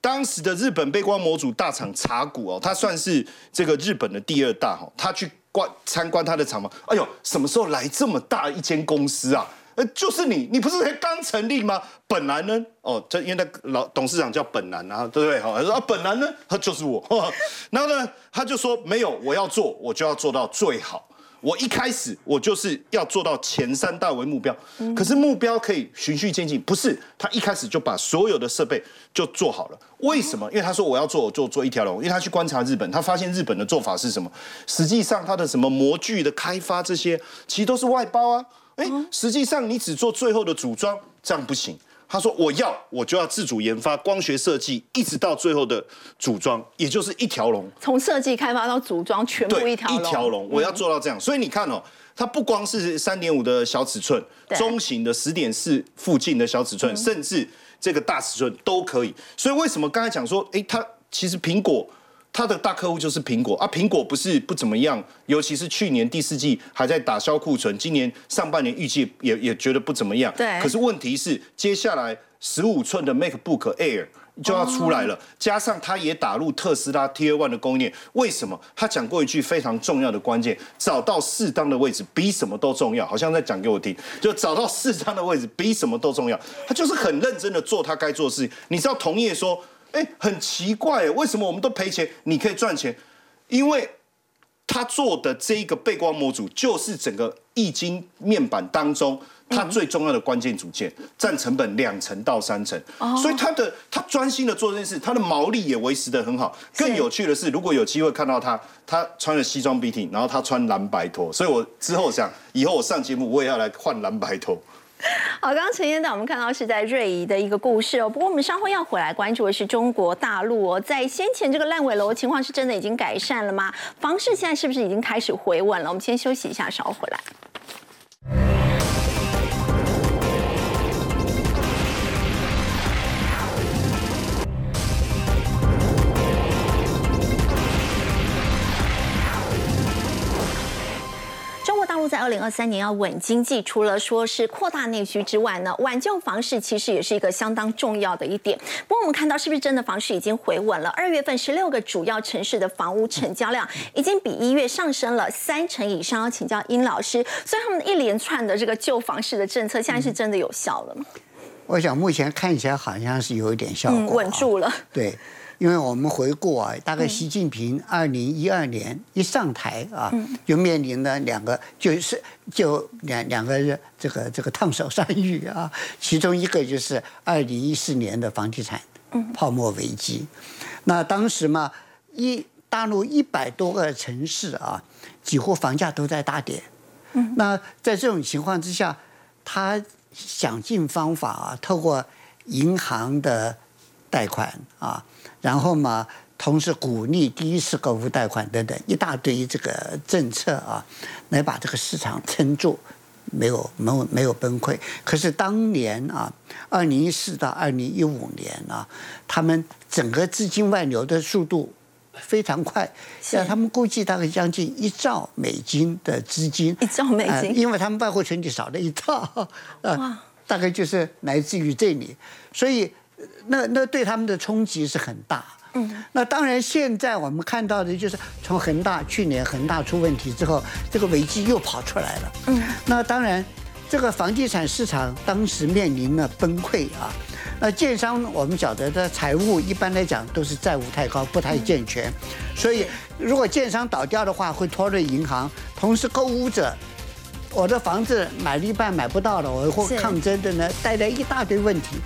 [0.00, 9.48] 当时的日本背光模组大厂茶谷哦，它算是这个日本的第二大哈，他去观参观他的厂房，哎呦，什么时候来这么大一间公司啊？
[9.76, 11.80] 呃，就是你，你不是才刚成立吗？
[12.08, 15.38] 本来呢，哦，这因为那老董事长叫本南啊，对不对？
[15.40, 17.04] 好，他说啊，本南呢，他就是我，
[17.70, 21.06] 然后呢，他就说没有，我要做，我就要做到最好。
[21.42, 24.56] 我一开始我就是要做到前三大为目标，
[24.96, 29.78] 可是目标可以循序渐进，不是他一开始就把所有的设备就做好了。
[29.98, 30.50] 为什么？
[30.50, 31.98] 因为他说我要做，我就做一条龙。
[31.98, 34.32] 因为他去观察日本，他发现日本的做法是什么？
[34.66, 38.44] 实际上他的什么模具的开发这些，其实都是外包啊。
[38.76, 41.76] 哎，实际上你只做最后的组装，这样不行。
[42.08, 45.84] 他说我要，我就要自主研发光学设计，一直到最后的
[46.18, 47.68] 组装，也就是一条龙。
[47.80, 49.98] 从设计开发到组装，全部一条龙。
[49.98, 51.18] 一条龙，我要做到这样。
[51.18, 51.82] 所以你看哦，
[52.14, 54.22] 它不光是三点五的小尺寸，
[54.56, 57.48] 中型的十点四附近的小尺寸，甚至
[57.80, 59.12] 这个大尺寸都可以。
[59.36, 61.88] 所以为什么刚才讲说，哎，它其实苹果。
[62.36, 70.30] 他的大客户就是苹果啊，苹果不是不怎么样，尤其是去年第四季还在打消库存，今年上半年预计也也觉得不怎么样。
[70.36, 70.60] 对。
[70.60, 74.06] 可是问题是，接下来十五寸的 MacBook Air
[74.44, 77.92] 就要出来了，加上他也打入特斯拉 Tier One 的供应链。
[78.12, 78.60] 为什么？
[78.74, 83.06] 他讲过一句非常重要的关键：找到适当的位置比什么都重要。
[83.06, 86.38] 好像在讲给我听，就找到适当的位置比什么都重要。
[86.66, 88.54] 他就是很认真的做他该做的事情。
[88.68, 89.58] 你知道同业说。
[89.96, 92.94] 哎，很奇怪，为什么我们都赔钱，你可以赚钱？
[93.48, 93.88] 因为
[94.66, 99.18] 他做的这一个背光模组，就是整个易经面板当中
[99.48, 102.78] 它最重要的关键组件，占成本两成到三成。
[103.22, 106.54] 所以他的他专心的做这件事，他的毛利也维持的很好。
[106.76, 114.60] 更有趣的是，如果有机会看到他，他穿了西装笔挺，然后他穿蓝白拖，所以我之后想，以后我上节目我也要来换蓝白拖。
[115.40, 118.08] 好，刚刚陈先生我们看到是在瑞仪的一个故事哦。
[118.08, 123.72] 不过我们稍后要回来关注的是中国大陆哦，在先前这个烂尾楼情况是真的已经改善了吗？
[124.00, 125.88] 房市现在是不是已经开始回稳了？
[125.88, 127.20] 我们先休息一下，稍后回来。
[142.26, 148.58] 二零二三年要稳经济，除了说是扩大内需之外呢，挽救房市其实也是一个相当重要的一点。
[148.88, 150.88] 不过我们看到是不是真的房市已经回稳了？
[150.96, 153.64] 二月份十六个主要城市的房屋成交量
[153.94, 156.20] 已经比一月上升了三成以上。
[156.24, 161.04] 要请教殷老师，所以他们一连串的这个救房市的政策，现在是真的有效了吗？
[161.66, 164.68] 我想目前看起来好像是有一点效果，稳住了。
[164.92, 165.16] 对。
[165.58, 170.12] 因为我们回顾啊，大概习近平二零一二年一上台啊，
[170.44, 173.58] 就面临了两个，就是就两两个
[173.98, 178.80] 这个这个烫手山芋啊，其中一个就是二零一四年的房地产
[179.32, 180.26] 泡沫危机。
[180.84, 181.72] 那当时嘛，
[182.12, 184.82] 一大陆一百多个城市啊，
[185.22, 186.62] 几乎房价都在大跌。
[187.36, 188.94] 那在这种情况之下，
[189.42, 189.82] 他
[190.12, 192.04] 想尽方法啊，透过
[192.44, 193.56] 银行的
[194.10, 195.02] 贷款啊。
[195.46, 196.04] 然后嘛，
[196.36, 200.84] 同时鼓励第一次购物贷款等等一大堆这个政策啊，
[201.28, 202.76] 来把这个市场撑住，
[203.26, 204.76] 没有没有没有崩溃。
[205.04, 206.32] 可是当年啊，
[206.68, 208.84] 二零一四到二零一五年啊，
[209.28, 211.72] 他们整个资金外流的速度
[212.14, 212.92] 非常快，
[213.22, 219.48] 像他们估计大概将近一兆美金的资金，一兆美金，因为他们外汇存底少了一兆，
[219.82, 222.16] 啊，大概就是来自于这里，
[222.52, 222.92] 所以。
[223.46, 225.44] 那那对他们的冲击是很大。
[225.74, 232.32] 嗯，那当然，现在我们看到的就是从恒大去年恒大出问题之后，这个危机又跑出来了。
[232.46, 233.44] 嗯，那当然，
[233.88, 237.12] 这个房地产市场当时面临了崩溃啊。
[237.60, 242.10] 那建商我们晓得的财务一般来讲都是债务太高，不太健全，
[242.54, 242.86] 所以
[243.18, 246.74] 如果建商倒掉的话，会拖累银行，同时购物者。
[247.52, 251.88] 我的房子买了一半买不到了，我会抗争的呢，带来一大堆问题。